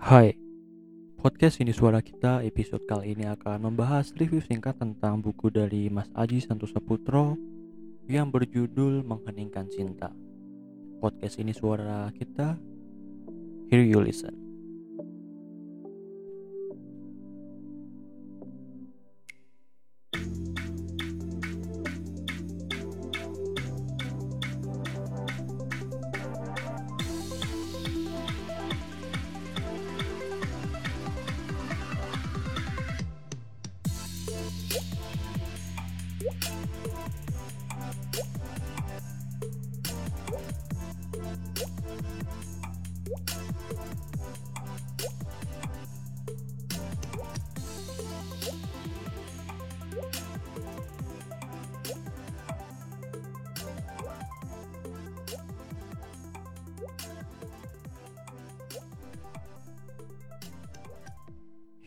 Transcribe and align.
Hai, 0.00 0.32
podcast 1.20 1.60
ini 1.60 1.76
suara 1.76 2.00
kita 2.00 2.40
episode 2.40 2.88
kali 2.88 3.12
ini 3.12 3.28
akan 3.28 3.68
membahas 3.68 4.16
review 4.16 4.40
singkat 4.40 4.80
tentang 4.80 5.20
buku 5.20 5.52
dari 5.52 5.92
Mas 5.92 6.08
Aji 6.16 6.40
Santosa 6.40 6.80
Putro 6.80 7.36
yang 8.08 8.32
berjudul 8.32 9.04
Mengheningkan 9.04 9.68
Cinta. 9.68 10.08
Podcast 11.04 11.36
ini 11.36 11.52
suara 11.52 12.08
kita, 12.16 12.56
here 13.68 13.84
you 13.84 14.00
listen. 14.00 14.49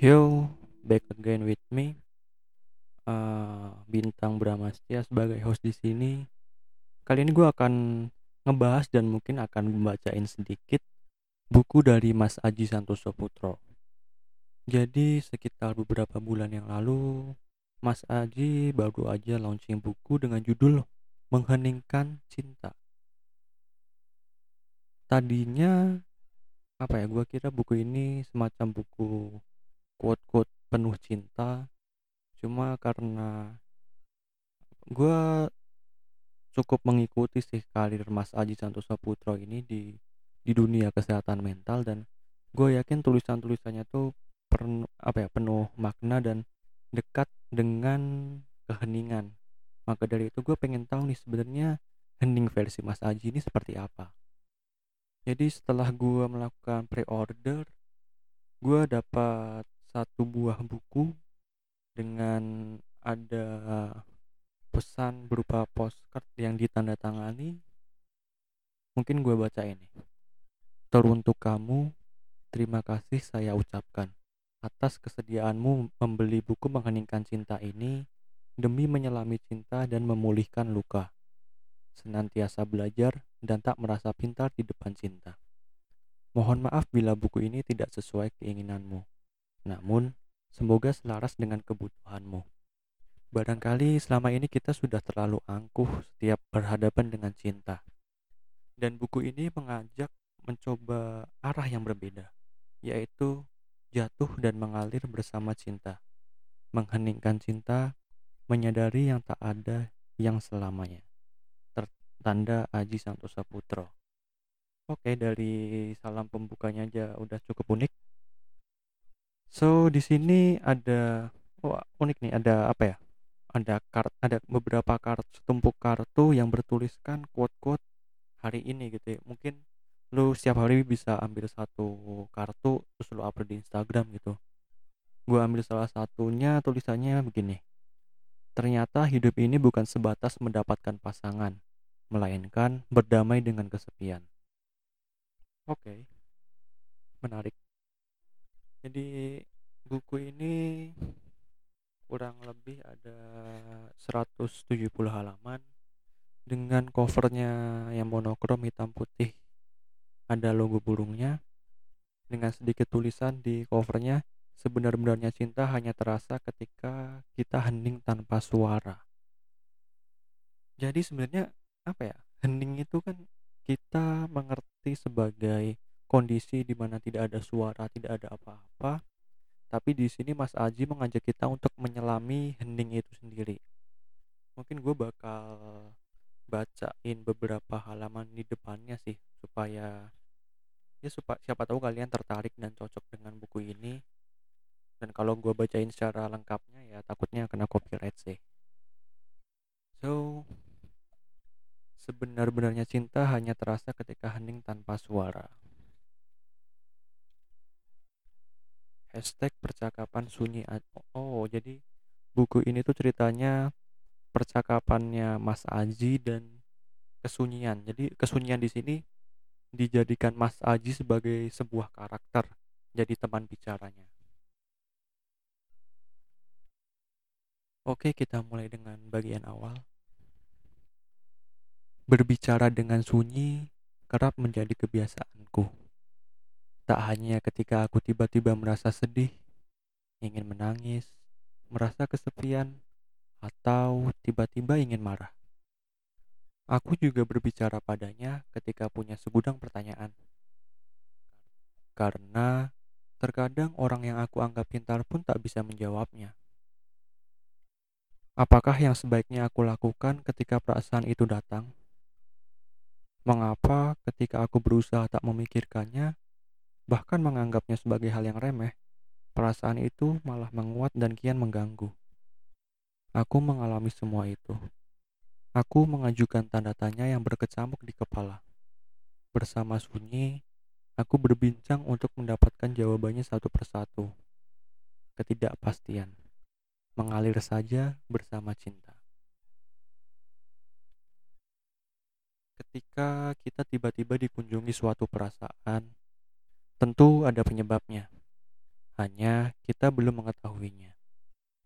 Yo, 0.03 0.51
back 0.83 1.07
again 1.15 1.47
with 1.47 1.63
me. 1.71 1.95
Uh, 3.07 3.71
Bintang 3.87 4.35
Bramastia 4.35 4.99
sebagai 5.07 5.39
host 5.47 5.63
di 5.63 5.71
sini. 5.71 6.27
Kali 7.07 7.23
ini 7.23 7.31
gue 7.31 7.47
akan 7.47 7.71
ngebahas 8.43 8.91
dan 8.91 9.07
mungkin 9.07 9.39
akan 9.39 9.71
membacain 9.71 10.27
sedikit 10.27 10.83
buku 11.47 11.87
dari 11.87 12.11
Mas 12.11 12.35
Aji 12.43 12.67
Santoso 12.67 13.15
Putro. 13.15 13.63
Jadi 14.67 15.23
sekitar 15.23 15.71
beberapa 15.71 16.19
bulan 16.19 16.51
yang 16.51 16.67
lalu, 16.67 17.31
Mas 17.79 18.03
Aji 18.11 18.75
baru 18.75 19.07
aja 19.07 19.39
launching 19.39 19.79
buku 19.79 20.19
dengan 20.19 20.43
judul 20.43 20.83
Mengheningkan 21.31 22.19
Cinta. 22.27 22.75
Tadinya 25.07 25.95
apa 26.75 26.99
ya? 26.99 27.07
Gue 27.07 27.23
kira 27.23 27.47
buku 27.55 27.87
ini 27.87 28.27
semacam 28.27 28.83
buku 28.83 29.39
quote-quote 30.03 30.51
penuh 30.67 30.99
cinta. 30.99 31.71
Cuma 32.43 32.75
karena 32.75 33.55
gue 34.91 35.47
cukup 36.51 36.83
mengikuti 36.83 37.39
sih 37.39 37.63
karir 37.71 38.03
Mas 38.11 38.35
Aji 38.35 38.59
Santosa 38.59 38.99
Putro 38.99 39.39
ini 39.39 39.63
di 39.63 39.95
di 40.43 40.51
dunia 40.51 40.91
kesehatan 40.91 41.39
mental 41.39 41.87
dan 41.87 42.03
gue 42.51 42.75
yakin 42.75 42.99
tulisan-tulisannya 42.99 43.87
tuh 43.87 44.11
penuh 44.51 44.91
apa 44.99 45.23
ya 45.23 45.29
penuh 45.31 45.71
makna 45.79 46.19
dan 46.19 46.43
dekat 46.91 47.31
dengan 47.47 48.35
keheningan. 48.67 49.31
Maka 49.87 50.03
dari 50.03 50.27
itu 50.27 50.43
gue 50.43 50.59
pengen 50.59 50.83
tahu 50.83 51.07
nih 51.07 51.17
sebenarnya 51.17 51.79
hening 52.19 52.51
versi 52.51 52.83
Mas 52.83 52.99
Aji 52.99 53.31
ini 53.31 53.39
seperti 53.39 53.79
apa. 53.79 54.11
Jadi 55.23 55.47
setelah 55.47 55.87
gue 55.95 56.27
melakukan 56.27 56.91
pre-order 56.91 57.63
gue 58.63 58.81
dapat 58.87 59.63
satu 59.93 60.25
buah 60.25 60.57
buku 60.65 61.13
dengan 61.93 62.75
ada 63.05 63.45
pesan 64.73 65.29
berupa 65.29 65.69
postcard 65.69 66.25
yang 66.33 66.57
ditandatangani 66.57 67.61
mungkin 68.97 69.21
gue 69.21 69.37
baca 69.37 69.61
ini. 69.61 69.85
Teruntuk 70.89 71.37
kamu 71.37 71.93
terima 72.49 72.81
kasih 72.81 73.21
saya 73.21 73.53
ucapkan. 73.53 74.09
Atas 74.65 74.97
kesediaanmu 74.97 75.93
membeli 76.01 76.41
buku 76.41 76.73
mengheningkan 76.73 77.21
cinta 77.21 77.61
ini 77.61 78.09
demi 78.57 78.89
menyelami 78.89 79.37
cinta 79.45 79.85
dan 79.85 80.09
memulihkan 80.09 80.73
luka. 80.73 81.13
Senantiasa 81.93 82.65
belajar 82.65 83.21
dan 83.45 83.61
tak 83.61 83.77
merasa 83.77 84.09
pintar 84.09 84.49
di 84.57 84.65
depan 84.65 84.97
cinta. 84.97 85.37
Mohon 86.33 86.65
maaf 86.65 86.89
bila 86.89 87.13
buku 87.13 87.45
ini 87.45 87.61
tidak 87.61 87.93
sesuai 87.93 88.33
keinginanmu 88.41 89.12
namun, 89.63 90.15
semoga 90.51 90.91
selaras 90.91 91.39
dengan 91.39 91.63
kebutuhanmu. 91.63 92.43
Barangkali 93.33 93.97
selama 93.97 94.29
ini 94.29 94.45
kita 94.45 94.77
sudah 94.77 95.01
terlalu 95.01 95.41
angkuh 95.49 95.89
setiap 96.05 96.37
berhadapan 96.53 97.09
dengan 97.09 97.33
cinta. 97.33 97.81
Dan 98.77 99.01
buku 99.01 99.25
ini 99.25 99.49
mengajak 99.49 100.11
mencoba 100.43 101.25
arah 101.41 101.65
yang 101.65 101.81
berbeda, 101.81 102.29
yaitu 102.83 103.41
jatuh 103.89 104.29
dan 104.37 104.59
mengalir 104.59 105.01
bersama 105.09 105.55
cinta. 105.57 106.03
Mengheningkan 106.75 107.41
cinta, 107.41 107.97
menyadari 108.45 109.09
yang 109.09 109.23
tak 109.23 109.39
ada 109.41 109.89
yang 110.19 110.37
selamanya. 110.43 111.01
Tertanda 111.73 112.69
Aji 112.69 113.01
Santosa 113.01 113.41
Putro. 113.41 113.89
Oke, 114.91 115.15
dari 115.15 115.95
salam 116.03 116.27
pembukanya 116.27 116.83
aja 116.83 117.15
udah 117.15 117.39
cukup 117.47 117.79
unik. 117.79 118.02
So 119.53 119.93
di 119.93 120.01
sini 120.01 120.57
ada 120.65 121.29
oh, 121.61 121.77
unik 122.01 122.25
nih 122.25 122.33
ada 122.33 122.73
apa 122.73 122.83
ya? 122.89 122.95
Ada 123.53 123.85
kart 123.93 124.09
ada 124.17 124.41
beberapa 124.49 124.97
kartu 124.97 125.29
setumpuk 125.29 125.77
kartu 125.77 126.33
yang 126.33 126.49
bertuliskan 126.49 127.29
quote-quote 127.29 127.85
hari 128.41 128.65
ini 128.65 128.89
gitu 128.89 129.13
ya. 129.13 129.19
Mungkin 129.29 129.61
lu 130.09 130.33
setiap 130.33 130.57
hari 130.65 130.81
bisa 130.81 131.21
ambil 131.21 131.45
satu 131.45 132.25
kartu 132.33 132.81
terus 132.97 133.07
lu 133.13 133.21
upload 133.21 133.53
di 133.53 133.61
Instagram 133.61 134.09
gitu. 134.17 134.41
Gua 135.29 135.45
ambil 135.45 135.61
salah 135.61 135.85
satunya 135.85 136.57
tulisannya 136.65 137.21
begini. 137.21 137.61
Ternyata 138.57 139.05
hidup 139.05 139.37
ini 139.37 139.61
bukan 139.61 139.85
sebatas 139.85 140.41
mendapatkan 140.41 140.97
pasangan, 140.97 141.61
melainkan 142.09 142.81
berdamai 142.89 143.37
dengan 143.45 143.69
kesepian. 143.69 144.25
Oke. 145.69 145.77
Okay. 145.77 145.99
Menarik 147.21 147.53
jadi 148.83 149.39
buku 149.87 150.35
ini 150.35 150.53
kurang 152.03 152.35
lebih 152.43 152.83
ada 152.83 153.15
170 153.95 154.91
halaman 155.07 155.63
dengan 156.43 156.91
covernya 156.91 157.51
yang 157.95 158.11
monokrom 158.11 158.59
hitam 158.67 158.91
putih. 158.91 159.31
Ada 160.27 160.51
logo 160.51 160.83
burungnya 160.83 161.39
dengan 162.27 162.51
sedikit 162.51 162.91
tulisan 162.91 163.39
di 163.39 163.63
covernya 163.63 164.19
sebenar-benarnya 164.59 165.31
cinta 165.31 165.63
hanya 165.71 165.95
terasa 165.95 166.43
ketika 166.43 167.23
kita 167.39 167.63
hening 167.63 168.03
tanpa 168.03 168.43
suara. 168.43 168.99
Jadi 170.75 170.99
sebenarnya 171.07 171.55
apa 171.87 172.11
ya 172.11 172.17
hening 172.43 172.83
itu 172.83 172.99
kan 172.99 173.15
kita 173.63 174.27
mengerti 174.27 174.99
sebagai 174.99 175.79
kondisi 176.13 176.61
di 176.61 176.77
mana 176.77 177.01
tidak 177.01 177.33
ada 177.33 177.41
suara, 177.41 177.89
tidak 177.89 178.21
ada 178.21 178.37
apa-apa. 178.37 179.01
Tapi 179.65 179.97
di 179.97 180.05
sini 180.05 180.37
Mas 180.37 180.53
Aji 180.53 180.85
mengajak 180.85 181.25
kita 181.25 181.49
untuk 181.49 181.73
menyelami 181.73 182.53
hening 182.61 183.01
itu 183.01 183.17
sendiri. 183.17 183.57
Mungkin 184.53 184.77
gue 184.77 184.93
bakal 184.93 185.57
bacain 186.45 187.17
beberapa 187.25 187.81
halaman 187.81 188.29
di 188.29 188.45
depannya 188.45 189.01
sih 189.01 189.17
supaya 189.41 190.13
ya 191.01 191.09
supaya 191.09 191.41
siapa 191.41 191.65
tahu 191.65 191.81
kalian 191.81 192.05
tertarik 192.05 192.53
dan 192.53 192.77
cocok 192.77 193.17
dengan 193.17 193.33
buku 193.41 193.73
ini. 193.73 193.97
Dan 195.01 195.09
kalau 195.09 195.33
gue 195.33 195.57
bacain 195.57 195.89
secara 195.89 196.29
lengkapnya 196.29 196.85
ya 196.93 197.01
takutnya 197.01 197.49
kena 197.49 197.65
copyright 197.65 198.13
sih. 198.21 198.37
So, 199.97 200.45
sebenar-benarnya 202.05 202.85
cinta 202.85 203.25
hanya 203.33 203.57
terasa 203.57 203.89
ketika 203.97 204.29
hening 204.37 204.61
tanpa 204.61 205.01
suara. 205.01 205.62
Hashtag 209.13 209.53
percakapan 209.61 210.25
sunyi 210.25 210.65
oh 211.13 211.45
jadi 211.45 211.77
buku 212.33 212.65
ini 212.65 212.81
tuh 212.81 212.97
ceritanya 212.97 213.69
percakapannya 214.33 215.37
Mas 215.37 215.61
Aji 215.69 216.17
dan 216.17 216.49
kesunyian. 217.21 217.85
Jadi 217.85 218.17
kesunyian 218.17 218.57
di 218.57 218.67
sini 218.67 218.95
dijadikan 219.69 220.33
Mas 220.33 220.57
Aji 220.65 220.97
sebagai 220.97 221.45
sebuah 221.53 221.93
karakter 221.93 222.49
jadi 222.91 223.13
teman 223.13 223.45
bicaranya. 223.45 224.09
Oke 227.85 228.17
kita 228.17 228.41
mulai 228.41 228.67
dengan 228.67 228.97
bagian 229.13 229.45
awal. 229.45 229.77
Berbicara 232.09 232.67
dengan 232.67 232.99
sunyi 233.05 233.69
kerap 234.09 234.35
menjadi 234.35 234.73
kebiasaanku 234.75 235.82
Tak 236.83 236.99
hanya 237.07 237.39
ketika 237.39 237.87
aku 237.87 238.03
tiba-tiba 238.03 238.51
merasa 238.59 238.91
sedih, 238.91 239.31
ingin 240.19 240.43
menangis, 240.43 241.07
merasa 241.71 242.03
kesepian, 242.03 242.83
atau 243.39 244.11
tiba-tiba 244.23 244.75
ingin 244.79 244.99
marah. 244.99 245.31
Aku 246.67 246.95
juga 246.95 247.27
berbicara 247.27 247.83
padanya 247.83 248.43
ketika 248.55 248.87
punya 248.87 249.19
segudang 249.19 249.59
pertanyaan. 249.59 250.15
Karena 251.91 252.71
terkadang 253.19 253.75
orang 253.75 254.03
yang 254.03 254.17
aku 254.19 254.39
anggap 254.39 254.67
pintar 254.67 255.03
pun 255.07 255.23
tak 255.23 255.39
bisa 255.43 255.63
menjawabnya. 255.63 256.35
Apakah 258.33 258.73
yang 258.75 258.95
sebaiknya 258.97 259.45
aku 259.45 259.61
lakukan 259.63 260.19
ketika 260.25 260.57
perasaan 260.57 261.05
itu 261.05 261.23
datang? 261.23 261.69
Mengapa 263.23 263.95
ketika 264.09 264.43
aku 264.43 264.59
berusaha 264.59 265.05
tak 265.07 265.21
memikirkannya, 265.21 266.17
bahkan 266.89 267.19
menganggapnya 267.23 267.79
sebagai 267.79 268.11
hal 268.11 268.27
yang 268.27 268.39
remeh, 268.39 268.75
perasaan 269.33 269.79
itu 269.79 270.19
malah 270.21 270.51
menguat 270.51 270.91
dan 270.93 271.15
kian 271.17 271.39
mengganggu. 271.39 271.91
Aku 273.13 273.37
mengalami 273.39 273.93
semua 273.93 274.25
itu. 274.25 274.57
Aku 275.53 275.85
mengajukan 275.85 276.49
tanda 276.49 276.73
tanya 276.73 277.05
yang 277.05 277.21
berkecamuk 277.21 277.77
di 277.85 277.93
kepala. 277.93 278.41
Bersama 279.29 279.77
sunyi, 279.77 280.41
aku 280.97 281.21
berbincang 281.21 281.85
untuk 281.85 282.09
mendapatkan 282.17 282.73
jawabannya 282.73 283.21
satu 283.21 283.53
persatu. 283.53 284.09
Ketidakpastian 285.13 286.09
mengalir 286.93 287.37
saja 287.41 287.97
bersama 288.05 288.53
cinta. 288.53 288.93
Ketika 292.53 293.33
kita 293.41 293.65
tiba-tiba 293.65 294.17
dikunjungi 294.17 294.73
suatu 294.73 295.09
perasaan, 295.09 295.89
tentu 296.77 297.27
ada 297.27 297.41
penyebabnya. 297.41 298.09
Hanya 298.97 299.57
kita 299.65 299.89
belum 299.89 300.21
mengetahuinya. 300.21 300.93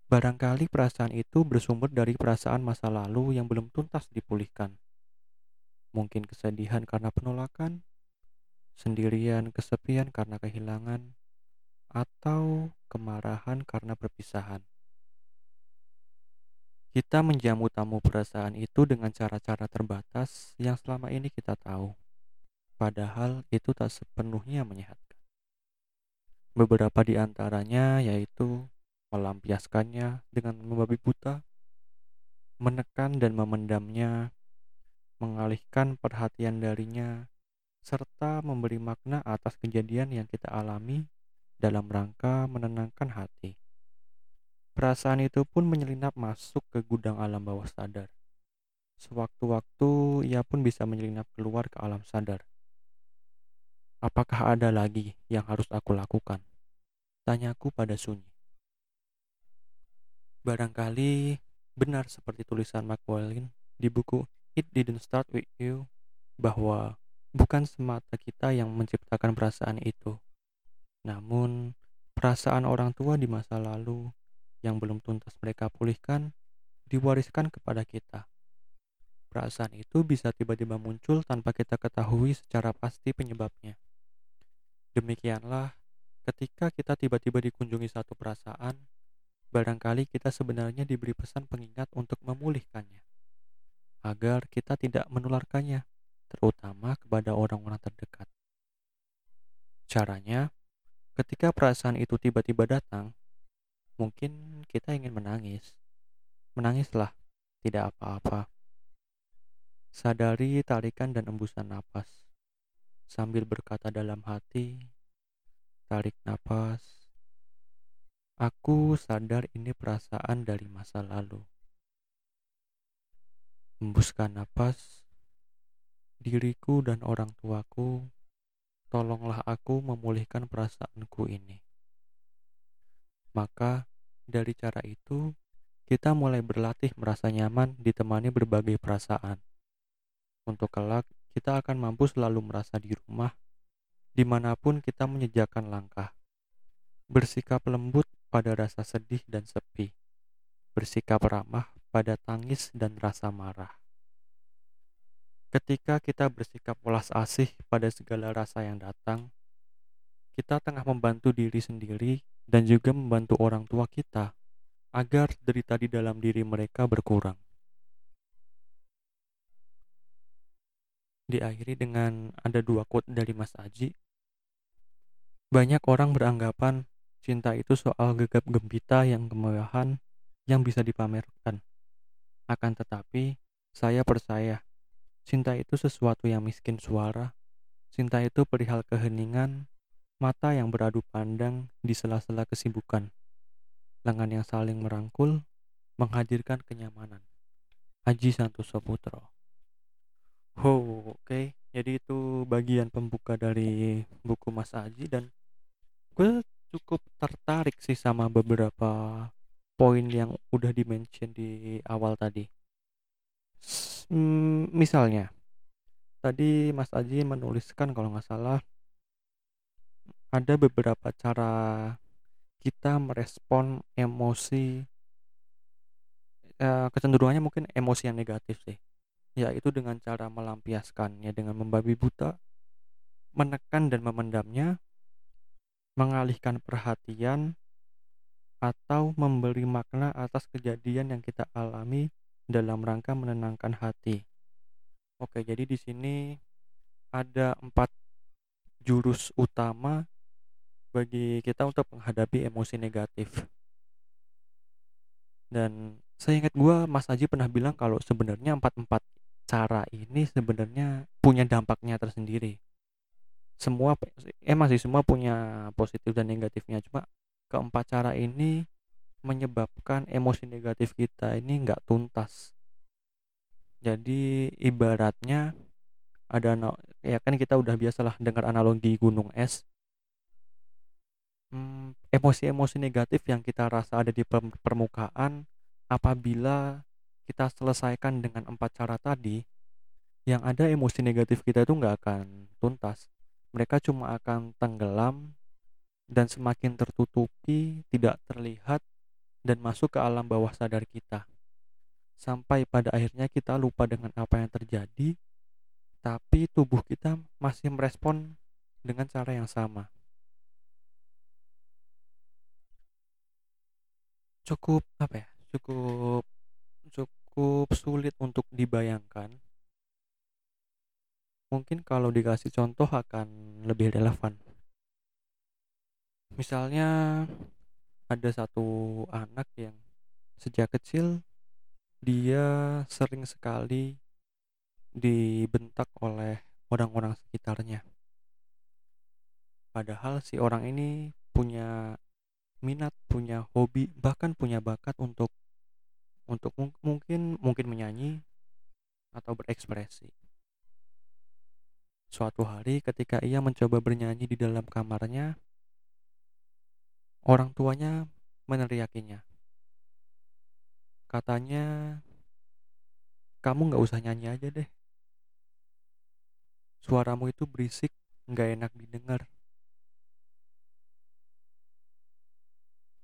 Barangkali 0.08 0.72
perasaan 0.72 1.12
itu 1.12 1.44
bersumber 1.44 1.92
dari 1.92 2.16
perasaan 2.16 2.64
masa 2.64 2.88
lalu 2.88 3.36
yang 3.36 3.52
belum 3.52 3.68
tuntas 3.76 4.08
dipulihkan. 4.08 4.80
Mungkin 5.92 6.24
kesedihan 6.24 6.88
karena 6.88 7.12
penolakan, 7.12 7.84
sendirian 8.80 9.52
kesepian 9.52 10.08
karena 10.16 10.40
kehilangan, 10.40 11.12
atau 11.92 12.72
kemarahan 12.88 13.68
karena 13.68 14.00
perpisahan. 14.00 14.64
Kita 16.96 17.22
menjamu 17.22 17.68
tamu 17.70 18.00
perasaan 18.02 18.58
itu 18.58 18.88
dengan 18.88 19.12
cara-cara 19.12 19.68
terbatas 19.68 20.56
yang 20.58 20.80
selama 20.80 21.12
ini 21.14 21.30
kita 21.30 21.54
tahu. 21.60 22.07
Padahal 22.78 23.42
itu 23.50 23.74
tak 23.74 23.90
sepenuhnya 23.90 24.62
menyehatkan. 24.62 25.18
Beberapa 26.54 27.02
di 27.02 27.18
antaranya 27.18 28.02
yaitu 28.06 28.70
melampiaskannya 29.10 30.22
dengan 30.30 30.56
membabi 30.62 31.02
buta, 31.02 31.42
menekan 32.62 33.18
dan 33.18 33.34
memendamnya, 33.34 34.30
mengalihkan 35.18 35.98
perhatian 35.98 36.62
darinya, 36.62 37.26
serta 37.82 38.46
memberi 38.46 38.78
makna 38.78 39.26
atas 39.26 39.58
kejadian 39.58 40.14
yang 40.14 40.28
kita 40.30 40.50
alami 40.54 41.10
dalam 41.58 41.90
rangka 41.90 42.46
menenangkan 42.46 43.10
hati. 43.10 43.58
Perasaan 44.78 45.26
itu 45.26 45.42
pun 45.50 45.66
menyelinap 45.66 46.14
masuk 46.14 46.62
ke 46.70 46.86
gudang 46.86 47.18
alam 47.18 47.42
bawah 47.42 47.66
sadar. 47.66 48.14
Sewaktu-waktu 49.02 49.90
ia 50.30 50.46
pun 50.46 50.62
bisa 50.62 50.86
menyelinap 50.86 51.26
keluar 51.34 51.66
ke 51.66 51.82
alam 51.82 52.06
sadar. 52.06 52.46
Apakah 53.98 54.54
ada 54.54 54.70
lagi 54.70 55.18
yang 55.26 55.42
harus 55.50 55.66
aku 55.74 55.98
lakukan? 55.98 56.38
Tanyaku 57.26 57.74
pada 57.74 57.98
sunyi. 57.98 58.30
Barangkali 60.46 61.42
benar 61.74 62.06
seperti 62.06 62.46
tulisan 62.46 62.86
McWilliam 62.86 63.50
di 63.74 63.90
buku 63.90 64.22
It 64.54 64.70
Didn't 64.70 65.02
Start 65.02 65.34
With 65.34 65.50
You 65.58 65.90
bahwa 66.38 67.02
bukan 67.34 67.66
semata 67.66 68.22
kita 68.22 68.54
yang 68.54 68.70
menciptakan 68.70 69.34
perasaan 69.34 69.82
itu, 69.82 70.22
namun 71.02 71.74
perasaan 72.14 72.70
orang 72.70 72.94
tua 72.94 73.18
di 73.18 73.26
masa 73.26 73.58
lalu 73.58 74.14
yang 74.62 74.78
belum 74.78 75.02
tuntas 75.02 75.34
mereka 75.42 75.74
pulihkan 75.74 76.38
diwariskan 76.86 77.50
kepada 77.50 77.82
kita. 77.82 78.30
Perasaan 79.34 79.74
itu 79.74 80.06
bisa 80.06 80.30
tiba-tiba 80.30 80.78
muncul 80.78 81.26
tanpa 81.26 81.50
kita 81.50 81.82
ketahui 81.82 82.38
secara 82.38 82.78
pasti 82.78 83.10
penyebabnya. 83.10 83.74
Demikianlah, 84.98 85.78
ketika 86.26 86.74
kita 86.74 86.98
tiba-tiba 86.98 87.38
dikunjungi 87.38 87.86
satu 87.86 88.18
perasaan, 88.18 88.82
barangkali 89.54 90.10
kita 90.10 90.34
sebenarnya 90.34 90.90
diberi 90.90 91.14
pesan 91.14 91.46
pengingat 91.46 91.94
untuk 91.94 92.18
memulihkannya, 92.26 93.06
agar 94.02 94.50
kita 94.50 94.74
tidak 94.74 95.06
menularkannya, 95.14 95.86
terutama 96.34 96.98
kepada 96.98 97.38
orang-orang 97.38 97.78
terdekat. 97.78 98.26
Caranya, 99.86 100.50
ketika 101.14 101.54
perasaan 101.54 102.02
itu 102.02 102.18
tiba-tiba 102.18 102.66
datang, 102.66 103.14
Mungkin 103.98 104.62
kita 104.70 104.94
ingin 104.94 105.10
menangis. 105.10 105.74
Menangislah, 106.54 107.18
tidak 107.66 107.90
apa-apa. 107.98 108.46
Sadari 109.90 110.62
tarikan 110.62 111.18
dan 111.18 111.26
embusan 111.26 111.74
napas. 111.74 112.27
Sambil 113.08 113.48
berkata 113.48 113.88
dalam 113.88 114.20
hati, 114.28 114.84
tarik 115.88 116.20
napas. 116.28 117.08
Aku 118.36 119.00
sadar 119.00 119.48
ini 119.56 119.72
perasaan 119.72 120.44
dari 120.44 120.68
masa 120.68 121.02
lalu. 121.02 121.40
Hembuskan 123.80 124.36
napas. 124.38 125.08
Diriku 126.20 126.84
dan 126.84 127.00
orang 127.08 127.32
tuaku, 127.40 128.04
tolonglah 128.92 129.40
aku 129.48 129.80
memulihkan 129.80 130.52
perasaanku 130.52 131.32
ini. 131.32 131.64
Maka 133.32 133.88
dari 134.28 134.52
cara 134.52 134.84
itu, 134.84 135.32
kita 135.88 136.12
mulai 136.12 136.44
berlatih 136.44 136.92
merasa 137.00 137.32
nyaman 137.32 137.80
ditemani 137.80 138.36
berbagai 138.36 138.76
perasaan. 138.76 139.40
Untuk 140.44 140.68
kelak, 140.68 141.08
kita 141.38 141.62
akan 141.62 141.78
mampu 141.78 142.10
selalu 142.10 142.50
merasa 142.50 142.82
di 142.82 142.98
rumah, 142.98 143.30
di 144.10 144.26
mana 144.26 144.58
pun 144.58 144.82
kita 144.82 145.06
menyejakan 145.06 145.70
langkah. 145.70 146.10
Bersikap 147.06 147.62
lembut 147.70 148.10
pada 148.34 148.58
rasa 148.58 148.82
sedih 148.82 149.22
dan 149.30 149.46
sepi. 149.46 149.94
Bersikap 150.74 151.22
ramah 151.22 151.70
pada 151.94 152.18
tangis 152.18 152.74
dan 152.74 152.98
rasa 152.98 153.30
marah. 153.30 153.70
Ketika 155.54 156.02
kita 156.02 156.26
bersikap 156.26 156.74
welas 156.82 157.14
asih 157.14 157.54
pada 157.70 157.86
segala 157.94 158.34
rasa 158.34 158.66
yang 158.66 158.82
datang, 158.82 159.30
kita 160.34 160.58
tengah 160.58 160.90
membantu 160.90 161.30
diri 161.30 161.62
sendiri 161.62 162.26
dan 162.50 162.66
juga 162.66 162.90
membantu 162.98 163.38
orang 163.38 163.70
tua 163.70 163.86
kita 163.86 164.34
agar 164.90 165.38
derita 165.46 165.78
di 165.78 165.86
dalam 165.86 166.18
diri 166.18 166.42
mereka 166.42 166.90
berkurang. 166.90 167.38
Diakhiri 171.28 171.76
dengan 171.76 172.32
ada 172.40 172.64
dua 172.64 172.88
quote 172.88 173.08
dari 173.12 173.36
Mas 173.36 173.52
Aji. 173.60 173.92
Banyak 175.52 175.84
orang 175.88 176.16
beranggapan 176.16 176.88
cinta 177.20 177.52
itu 177.56 177.76
soal 177.76 178.16
gegap 178.16 178.48
gempita 178.48 179.04
yang 179.04 179.28
kemewahan 179.28 180.00
yang 180.48 180.64
bisa 180.64 180.80
dipamerkan. 180.80 181.60
Akan 182.48 182.72
tetapi, 182.72 183.36
saya 183.76 184.08
percaya 184.08 184.64
cinta 185.28 185.60
itu 185.60 185.76
sesuatu 185.76 186.32
yang 186.32 186.40
miskin 186.40 186.80
suara. 186.80 187.36
Cinta 187.92 188.24
itu 188.24 188.48
perihal 188.48 188.88
keheningan 188.88 189.68
mata 190.18 190.56
yang 190.56 190.72
beradu 190.72 191.04
pandang 191.12 191.68
di 191.84 191.94
sela-sela 191.94 192.48
kesibukan, 192.48 193.12
lengan 194.08 194.42
yang 194.42 194.46
saling 194.48 194.80
merangkul, 194.80 195.44
menghadirkan 196.00 196.64
kenyamanan. 196.64 197.22
Haji 198.08 198.32
Santoso 198.32 198.80
Putro. 198.80 199.30
Oh, 200.58 200.97
oke. 201.16 201.56
Jadi 201.76 201.92
itu 202.02 202.44
bagian 202.50 202.90
pembuka 202.90 203.38
dari 203.38 204.04
buku 204.26 204.50
Mas 204.50 204.74
Aji 204.74 205.06
dan 205.08 205.30
gue 206.18 206.42
cukup 206.74 207.00
tertarik 207.22 207.78
sih 207.80 207.96
sama 207.96 208.28
beberapa 208.28 209.24
poin 209.78 210.06
yang 210.10 210.34
udah 210.50 210.74
dimention 210.74 211.32
di 211.32 211.78
awal 211.86 212.18
tadi. 212.18 212.50
Hmm, 214.10 214.72
misalnya, 214.74 215.30
tadi 216.24 216.74
Mas 216.74 216.90
Aji 216.92 217.24
menuliskan 217.24 217.94
kalau 217.94 218.12
nggak 218.12 218.26
salah 218.26 218.60
ada 220.34 220.54
beberapa 220.60 221.08
cara 221.16 221.52
kita 222.60 223.00
merespon 223.00 223.80
emosi 223.96 224.84
uh, 226.60 226.88
kecenderungannya 226.92 227.40
mungkin 227.40 227.64
emosi 227.72 228.12
yang 228.12 228.18
negatif 228.20 228.60
sih 228.68 228.76
yaitu 229.38 229.70
dengan 229.70 230.02
cara 230.02 230.34
melampiaskannya 230.34 231.30
dengan 231.30 231.54
membabi 231.62 231.94
buta 231.94 232.42
menekan 233.38 233.94
dan 233.94 234.02
memendamnya 234.02 234.82
mengalihkan 235.94 236.58
perhatian 236.58 237.54
atau 238.58 239.14
memberi 239.14 239.70
makna 239.70 240.10
atas 240.18 240.50
kejadian 240.50 241.14
yang 241.14 241.22
kita 241.22 241.46
alami 241.54 242.10
dalam 242.50 242.82
rangka 242.82 243.14
menenangkan 243.14 243.78
hati. 243.78 244.26
Oke, 245.22 245.46
jadi 245.46 245.70
di 245.70 245.78
sini 245.78 246.34
ada 247.14 247.54
empat 247.62 247.94
jurus 248.82 249.30
utama 249.38 250.10
bagi 250.90 251.46
kita 251.46 251.70
untuk 251.70 251.86
menghadapi 251.94 252.50
emosi 252.50 252.82
negatif. 252.82 253.30
Dan 255.54 256.02
saya 256.18 256.42
ingat 256.42 256.54
gue 256.58 256.76
Mas 256.90 257.06
Aji 257.06 257.30
pernah 257.30 257.46
bilang 257.46 257.78
kalau 257.78 258.02
sebenarnya 258.02 258.58
empat-empat 258.58 259.06
cara 259.48 259.88
ini 259.96 260.28
sebenarnya 260.28 261.08
punya 261.24 261.48
dampaknya 261.48 261.96
tersendiri. 261.98 262.60
Semua 263.58 263.98
emang 264.46 264.70
sih 264.70 264.78
semua 264.78 265.02
punya 265.02 265.68
positif 265.74 266.14
dan 266.14 266.30
negatifnya 266.30 266.84
cuma 266.84 267.10
keempat 267.50 267.84
cara 267.90 268.12
ini 268.14 268.68
menyebabkan 269.26 270.06
emosi 270.12 270.46
negatif 270.46 270.94
kita 270.94 271.34
ini 271.40 271.66
nggak 271.66 271.82
tuntas 271.90 272.54
jadi 273.82 274.52
ibaratnya 274.58 275.54
ada 276.28 276.76
ya 277.02 277.18
kan 277.24 277.40
kita 277.40 277.56
udah 277.56 277.80
biasalah 277.80 278.20
dengar 278.20 278.44
analogi 278.44 279.00
gunung 279.00 279.32
es 279.32 279.64
hmm, 281.56 281.96
emosi-emosi 282.12 282.78
negatif 282.84 283.24
yang 283.26 283.40
kita 283.40 283.72
rasa 283.72 284.04
ada 284.04 284.12
di 284.12 284.28
permukaan 284.62 285.48
apabila 285.88 286.84
kita 287.28 287.52
selesaikan 287.52 288.24
dengan 288.24 288.48
empat 288.48 288.80
cara 288.80 288.96
tadi 288.96 289.44
yang 290.24 290.40
ada 290.48 290.72
emosi 290.72 291.04
negatif 291.04 291.44
kita 291.44 291.68
itu 291.68 291.76
nggak 291.76 292.00
akan 292.00 292.48
tuntas 292.64 293.12
mereka 293.52 293.84
cuma 293.84 294.16
akan 294.16 294.56
tenggelam 294.56 295.36
dan 296.08 296.32
semakin 296.32 296.80
tertutupi 296.80 297.84
tidak 297.92 298.16
terlihat 298.32 298.80
dan 299.44 299.60
masuk 299.60 299.96
ke 299.96 300.00
alam 300.00 300.24
bawah 300.24 300.56
sadar 300.56 300.88
kita 300.88 301.28
sampai 302.18 302.66
pada 302.66 302.90
akhirnya 302.92 303.30
kita 303.30 303.56
lupa 303.56 303.86
dengan 303.86 304.10
apa 304.18 304.42
yang 304.42 304.50
terjadi, 304.50 305.14
tapi 306.02 306.50
tubuh 306.50 306.82
kita 306.82 307.16
masih 307.38 307.70
merespon 307.70 308.34
dengan 308.82 309.06
cara 309.06 309.38
yang 309.38 309.46
sama. 309.46 309.88
Cukup 314.44 314.82
apa 314.98 315.24
ya? 315.24 315.28
Cukup 315.54 316.26
sulit 317.78 318.18
untuk 318.18 318.50
dibayangkan. 318.50 319.38
Mungkin 321.54 321.86
kalau 321.86 322.12
dikasih 322.12 322.52
contoh 322.52 322.90
akan 322.90 323.62
lebih 323.64 323.94
relevan. 323.94 324.36
Misalnya 326.36 327.24
ada 328.12 328.30
satu 328.34 329.04
anak 329.14 329.48
yang 329.56 329.78
sejak 330.42 330.68
kecil 330.76 331.24
dia 332.04 332.84
sering 332.92 333.24
sekali 333.24 333.98
dibentak 334.92 335.88
oleh 336.04 336.44
orang-orang 336.68 337.16
sekitarnya. 337.16 337.82
Padahal 339.72 340.20
si 340.26 340.42
orang 340.42 340.66
ini 340.68 341.14
punya 341.32 341.96
minat, 342.66 342.94
punya 343.06 343.46
hobi, 343.54 343.94
bahkan 343.94 344.34
punya 344.34 344.58
bakat 344.58 344.98
untuk 344.98 345.30
untuk 346.28 346.54
mungkin 346.84 347.40
mungkin 347.40 347.66
menyanyi 347.72 348.22
atau 349.16 349.34
berekspresi. 349.34 350.12
Suatu 352.08 352.48
hari 352.48 352.80
ketika 352.80 353.20
ia 353.24 353.44
mencoba 353.44 353.84
bernyanyi 353.84 354.32
di 354.32 354.38
dalam 354.40 354.64
kamarnya, 354.64 355.36
orang 357.28 357.52
tuanya 357.52 358.08
meneriakinya. 358.48 359.24
Katanya, 361.08 362.00
kamu 363.44 363.72
nggak 363.72 363.84
usah 363.84 364.00
nyanyi 364.04 364.28
aja 364.28 364.48
deh. 364.52 364.68
Suaramu 366.84 367.28
itu 367.28 367.44
berisik, 367.44 367.92
nggak 368.28 368.48
enak 368.56 368.72
didengar. 368.76 369.28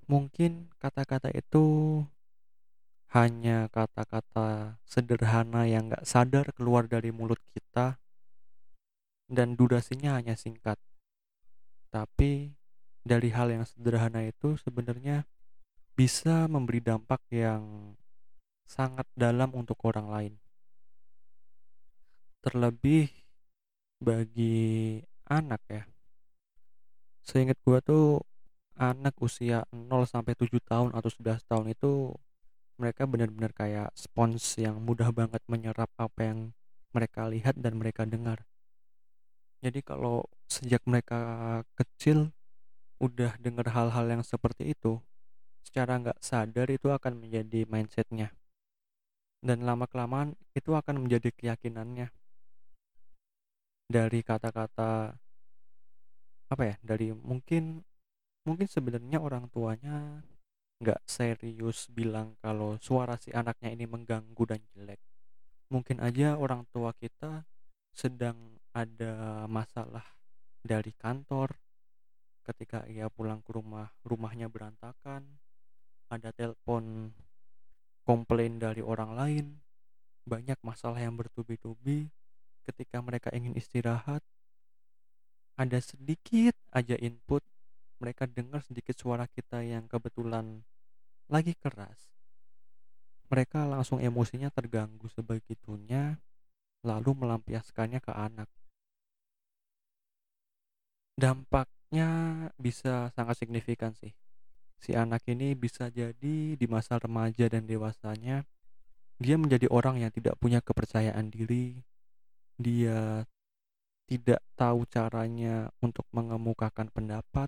Mungkin 0.07 0.71
kata-kata 0.79 1.31
itu 1.31 1.63
hanya 3.13 3.69
kata-kata 3.69 4.81
sederhana 4.89 5.69
yang 5.69 5.93
nggak 5.93 6.01
sadar 6.01 6.49
keluar 6.57 6.89
dari 6.89 7.13
mulut 7.13 7.37
kita 7.53 8.01
dan 9.29 9.53
durasinya 9.53 10.17
hanya 10.17 10.33
singkat. 10.33 10.81
Tapi 11.93 12.57
dari 13.05 13.29
hal 13.29 13.53
yang 13.53 13.69
sederhana 13.69 14.25
itu 14.25 14.57
sebenarnya 14.57 15.29
bisa 15.93 16.49
memberi 16.49 16.81
dampak 16.81 17.21
yang 17.29 17.93
sangat 18.65 19.05
dalam 19.13 19.53
untuk 19.53 19.77
orang 19.85 20.09
lain. 20.09 20.33
Terlebih 22.41 23.13
bagi 24.01 24.97
anak 25.29 25.61
ya. 25.69 25.85
Seingat 27.21 27.61
gua 27.61 27.77
tuh 27.77 28.25
anak 28.73 29.13
usia 29.21 29.69
0 29.69 30.09
sampai 30.09 30.33
7 30.33 30.49
tahun 30.65 30.97
atau 30.97 31.09
11 31.13 31.45
tahun 31.45 31.77
itu 31.77 32.17
mereka 32.79 33.05
benar-benar 33.05 33.51
kayak 33.53 33.89
spons 33.93 34.57
yang 34.57 34.81
mudah 34.81 35.09
banget 35.13 35.41
menyerap 35.45 35.89
apa 35.97 36.19
yang 36.21 36.39
mereka 36.93 37.25
lihat 37.29 37.57
dan 37.57 37.77
mereka 37.77 38.05
dengar. 38.05 38.45
Jadi 39.63 39.79
kalau 39.81 40.27
sejak 40.51 40.83
mereka 40.83 41.19
kecil 41.79 42.35
udah 42.99 43.35
dengar 43.39 43.71
hal-hal 43.71 44.05
yang 44.07 44.23
seperti 44.23 44.75
itu, 44.75 44.99
secara 45.63 45.97
nggak 45.97 46.19
sadar 46.19 46.67
itu 46.69 46.91
akan 46.91 47.23
menjadi 47.23 47.65
mindsetnya 47.65 48.35
dan 49.43 49.67
lama 49.67 49.83
kelamaan 49.91 50.39
itu 50.55 50.71
akan 50.71 51.03
menjadi 51.03 51.35
keyakinannya 51.35 52.07
dari 53.91 54.19
kata-kata 54.23 55.19
apa 56.47 56.63
ya 56.63 56.75
dari 56.79 57.11
mungkin 57.11 57.83
mungkin 58.47 58.67
sebenarnya 58.71 59.19
orang 59.19 59.51
tuanya 59.51 60.23
nggak 60.83 60.99
serius 61.07 61.87
bilang 61.87 62.35
kalau 62.43 62.75
suara 62.83 63.15
si 63.15 63.31
anaknya 63.31 63.71
ini 63.71 63.87
mengganggu 63.87 64.43
dan 64.43 64.59
jelek 64.75 64.99
mungkin 65.71 66.03
aja 66.03 66.35
orang 66.35 66.67
tua 66.69 66.91
kita 66.93 67.47
sedang 67.95 68.59
ada 68.75 69.47
masalah 69.47 70.03
dari 70.59 70.91
kantor 70.99 71.55
ketika 72.43 72.83
ia 72.91 73.07
pulang 73.07 73.39
ke 73.39 73.55
rumah 73.55 73.87
rumahnya 74.03 74.51
berantakan 74.51 75.23
ada 76.13 76.29
telepon 76.35 77.09
komplain 78.03 78.59
dari 78.59 78.83
orang 78.83 79.15
lain, 79.15 79.45
banyak 80.27 80.59
masalah 80.61 80.99
yang 80.99 81.15
bertubi-tubi. 81.15 82.11
Ketika 82.63 83.03
mereka 83.03 83.27
ingin 83.35 83.59
istirahat, 83.59 84.23
ada 85.59 85.79
sedikit 85.83 86.55
aja 86.71 86.95
input, 86.95 87.43
mereka 87.99 88.23
dengar 88.23 88.63
sedikit 88.63 88.95
suara 88.95 89.27
kita 89.27 89.63
yang 89.67 89.87
kebetulan 89.91 90.63
lagi 91.31 91.55
keras. 91.55 92.11
Mereka 93.31 93.65
langsung 93.65 93.97
emosinya 94.03 94.51
terganggu 94.53 95.09
sebegitunya, 95.09 96.21
lalu 96.85 97.17
melampiaskannya 97.17 97.99
ke 98.03 98.13
anak. 98.13 98.49
Dampaknya 101.17 102.09
bisa 102.57 103.09
sangat 103.13 103.41
signifikan 103.41 103.93
sih 103.97 104.13
si 104.83 104.91
anak 104.91 105.23
ini 105.31 105.55
bisa 105.55 105.87
jadi 105.87 106.59
di 106.59 106.65
masa 106.67 106.99
remaja 106.99 107.47
dan 107.47 107.63
dewasanya 107.63 108.43
dia 109.15 109.39
menjadi 109.39 109.71
orang 109.71 110.03
yang 110.03 110.11
tidak 110.11 110.35
punya 110.43 110.59
kepercayaan 110.59 111.31
diri 111.31 111.79
dia 112.59 113.23
tidak 114.11 114.43
tahu 114.59 114.83
caranya 114.91 115.71
untuk 115.79 116.03
mengemukakan 116.11 116.91
pendapat 116.91 117.47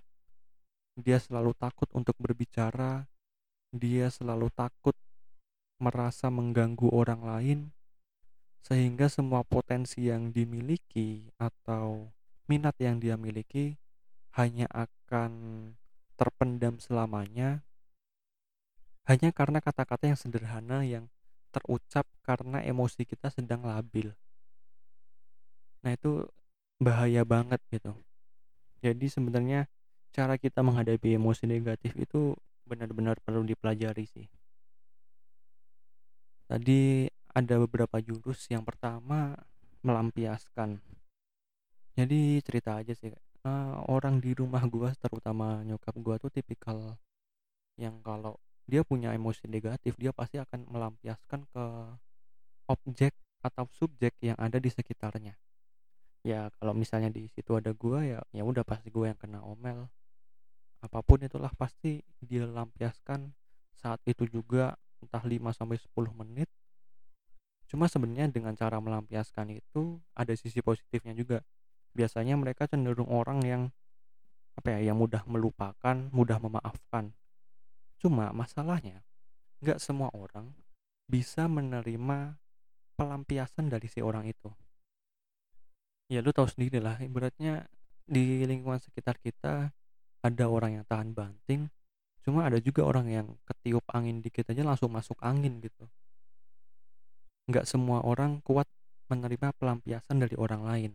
dia 0.96 1.20
selalu 1.20 1.52
takut 1.60 1.92
untuk 1.92 2.16
berbicara 2.16 3.04
dia 3.76 4.10
selalu 4.10 4.50
takut 4.52 4.96
merasa 5.76 6.32
mengganggu 6.32 6.88
orang 6.88 7.22
lain 7.22 7.58
sehingga 8.64 9.06
semua 9.06 9.46
potensi 9.46 10.10
yang 10.10 10.34
dimiliki 10.34 11.30
atau 11.38 12.10
minat 12.50 12.74
yang 12.82 12.98
dia 12.98 13.14
miliki 13.14 13.78
hanya 14.34 14.66
akan 14.74 15.32
terpendam 16.18 16.80
selamanya 16.82 17.62
hanya 19.06 19.30
karena 19.30 19.62
kata-kata 19.62 20.10
yang 20.10 20.18
sederhana 20.18 20.82
yang 20.82 21.06
terucap 21.54 22.04
karena 22.26 22.60
emosi 22.60 23.06
kita 23.06 23.30
sedang 23.30 23.62
labil. 23.62 24.10
Nah, 25.86 25.94
itu 25.94 26.26
bahaya 26.82 27.22
banget 27.22 27.62
gitu. 27.70 27.94
Jadi 28.82 29.06
sebenarnya 29.08 29.70
cara 30.10 30.36
kita 30.36 30.60
menghadapi 30.60 31.16
emosi 31.16 31.46
negatif 31.48 31.94
itu 31.96 32.34
benar-benar 32.66 33.16
perlu 33.22 33.46
dipelajari 33.46 34.04
sih. 34.04 34.26
Tadi 36.46 37.06
ada 37.32 37.54
beberapa 37.62 37.98
jurus. 38.02 38.46
Yang 38.50 38.74
pertama 38.74 39.38
melampiaskan. 39.86 40.82
Jadi 41.96 42.44
cerita 42.44 42.76
aja 42.76 42.92
sih 42.92 43.14
uh, 43.46 43.74
orang 43.86 44.18
di 44.18 44.34
rumah 44.34 44.62
gua 44.66 44.90
terutama 44.98 45.62
nyokap 45.62 45.94
gua 46.02 46.18
tuh 46.18 46.34
tipikal 46.34 46.98
yang 47.78 48.02
kalau 48.02 48.36
dia 48.66 48.82
punya 48.82 49.14
emosi 49.14 49.46
negatif 49.46 49.94
dia 49.94 50.10
pasti 50.10 50.42
akan 50.42 50.66
melampiaskan 50.66 51.46
ke 51.46 51.64
objek 52.66 53.14
atau 53.46 53.70
subjek 53.70 54.18
yang 54.18 54.34
ada 54.42 54.58
di 54.58 54.66
sekitarnya 54.66 55.38
ya 56.26 56.50
kalau 56.58 56.74
misalnya 56.74 57.14
di 57.14 57.30
situ 57.30 57.54
ada 57.54 57.70
gua 57.70 58.02
ya 58.02 58.20
ya 58.34 58.42
udah 58.42 58.66
pasti 58.66 58.90
gua 58.90 59.14
yang 59.14 59.18
kena 59.20 59.38
omel 59.46 59.86
apa 60.80 61.00
pun 61.02 61.24
itulah 61.24 61.50
pasti 61.56 62.04
dia 62.20 62.44
lampiaskan 62.44 63.32
saat 63.76 64.00
itu 64.08 64.28
juga 64.28 64.76
entah 65.00 65.22
5 65.22 65.52
sampai 65.52 65.76
10 65.78 66.12
menit. 66.24 66.48
Cuma 67.66 67.90
sebenarnya 67.90 68.30
dengan 68.30 68.54
cara 68.54 68.78
melampiaskan 68.78 69.58
itu 69.58 69.98
ada 70.14 70.32
sisi 70.38 70.62
positifnya 70.62 71.12
juga. 71.12 71.42
Biasanya 71.96 72.38
mereka 72.38 72.70
cenderung 72.70 73.10
orang 73.10 73.42
yang 73.42 73.62
apa 74.56 74.72
ya 74.72 74.92
yang 74.92 74.96
mudah 74.96 75.24
melupakan 75.28 75.96
mudah 76.12 76.38
memaafkan. 76.40 77.12
Cuma 78.00 78.32
masalahnya 78.32 79.04
nggak 79.60 79.80
semua 79.80 80.12
orang 80.12 80.52
bisa 81.08 81.48
menerima 81.48 82.36
pelampiasan 82.96 83.68
dari 83.68 83.88
si 83.88 84.00
orang 84.00 84.28
itu. 84.28 84.48
Ya 86.06 86.22
lu 86.22 86.30
tahu 86.30 86.46
sendiri 86.46 86.78
lah 86.78 87.02
ibaratnya 87.02 87.66
di 88.06 88.46
lingkungan 88.46 88.78
sekitar 88.78 89.18
kita 89.18 89.74
ada 90.22 90.44
orang 90.48 90.80
yang 90.80 90.84
tahan 90.88 91.12
banting 91.12 91.68
cuma 92.26 92.42
ada 92.42 92.58
juga 92.58 92.82
orang 92.82 93.06
yang 93.06 93.26
ketiup 93.46 93.86
angin 93.94 94.18
dikit 94.18 94.50
aja 94.50 94.66
langsung 94.66 94.90
masuk 94.90 95.14
angin 95.22 95.62
gitu. 95.62 95.86
Nggak 97.46 97.70
semua 97.70 98.02
orang 98.02 98.42
kuat 98.42 98.66
menerima 99.06 99.54
pelampiasan 99.54 100.18
dari 100.18 100.34
orang 100.34 100.66
lain. 100.66 100.92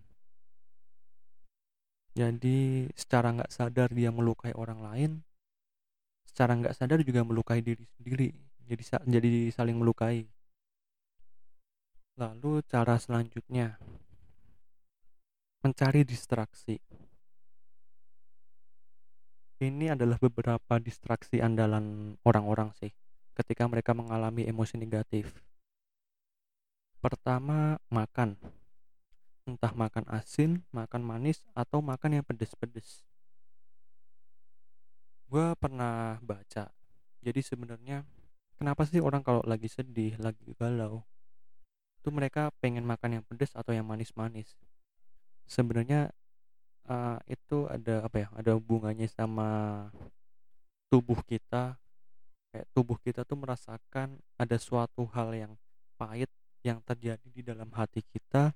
Jadi 2.12 2.92
secara 2.92 3.32
nggak 3.32 3.52
sadar 3.56 3.88
dia 3.96 4.12
melukai 4.12 4.52
orang 4.52 4.84
lain 4.84 5.12
secara 6.28 6.56
nggak 6.56 6.76
sadar 6.76 7.00
juga 7.04 7.28
melukai 7.28 7.60
diri 7.60 7.84
sendiri 7.96 8.32
jadi 8.72 8.84
jadi 9.04 9.32
saling 9.52 9.76
melukai. 9.76 10.28
Lalu 12.16 12.64
cara 12.68 12.96
selanjutnya 13.00 13.80
mencari 15.64 16.08
distraksi 16.08 16.80
ini 19.62 19.94
adalah 19.94 20.18
beberapa 20.18 20.82
distraksi 20.82 21.38
andalan 21.38 22.18
orang-orang 22.26 22.74
sih 22.82 22.90
ketika 23.38 23.70
mereka 23.70 23.94
mengalami 23.94 24.50
emosi 24.50 24.76
negatif. 24.82 25.30
Pertama, 26.98 27.78
makan. 27.90 28.38
Entah 29.46 29.74
makan 29.74 30.06
asin, 30.10 30.62
makan 30.74 31.02
manis, 31.02 31.42
atau 31.58 31.82
makan 31.82 32.22
yang 32.22 32.26
pedes-pedes. 32.26 33.06
Gue 35.32 35.56
pernah 35.58 36.20
baca, 36.20 36.70
jadi 37.24 37.40
sebenarnya 37.40 38.04
kenapa 38.60 38.84
sih 38.84 39.00
orang 39.00 39.24
kalau 39.24 39.40
lagi 39.48 39.72
sedih, 39.72 40.20
lagi 40.20 40.52
galau, 40.60 41.08
itu 42.04 42.12
mereka 42.12 42.52
pengen 42.60 42.84
makan 42.84 43.22
yang 43.22 43.24
pedes 43.24 43.56
atau 43.56 43.72
yang 43.72 43.88
manis-manis. 43.88 44.60
Sebenarnya 45.48 46.12
uh, 46.92 47.18
itu 47.32 47.68
ada 47.72 48.04
apa 48.04 48.18
ya 48.24 48.28
ada 48.36 48.52
hubungannya 48.60 49.08
sama 49.08 49.88
tubuh 50.92 51.24
kita. 51.24 51.80
Kayak 52.52 52.68
tubuh 52.76 53.00
kita 53.00 53.24
tuh 53.24 53.40
merasakan 53.40 54.20
ada 54.36 54.58
suatu 54.60 55.08
hal 55.16 55.32
yang 55.32 55.54
pahit 55.96 56.28
yang 56.68 56.84
terjadi 56.84 57.24
di 57.32 57.42
dalam 57.42 57.72
hati 57.72 58.04
kita 58.04 58.52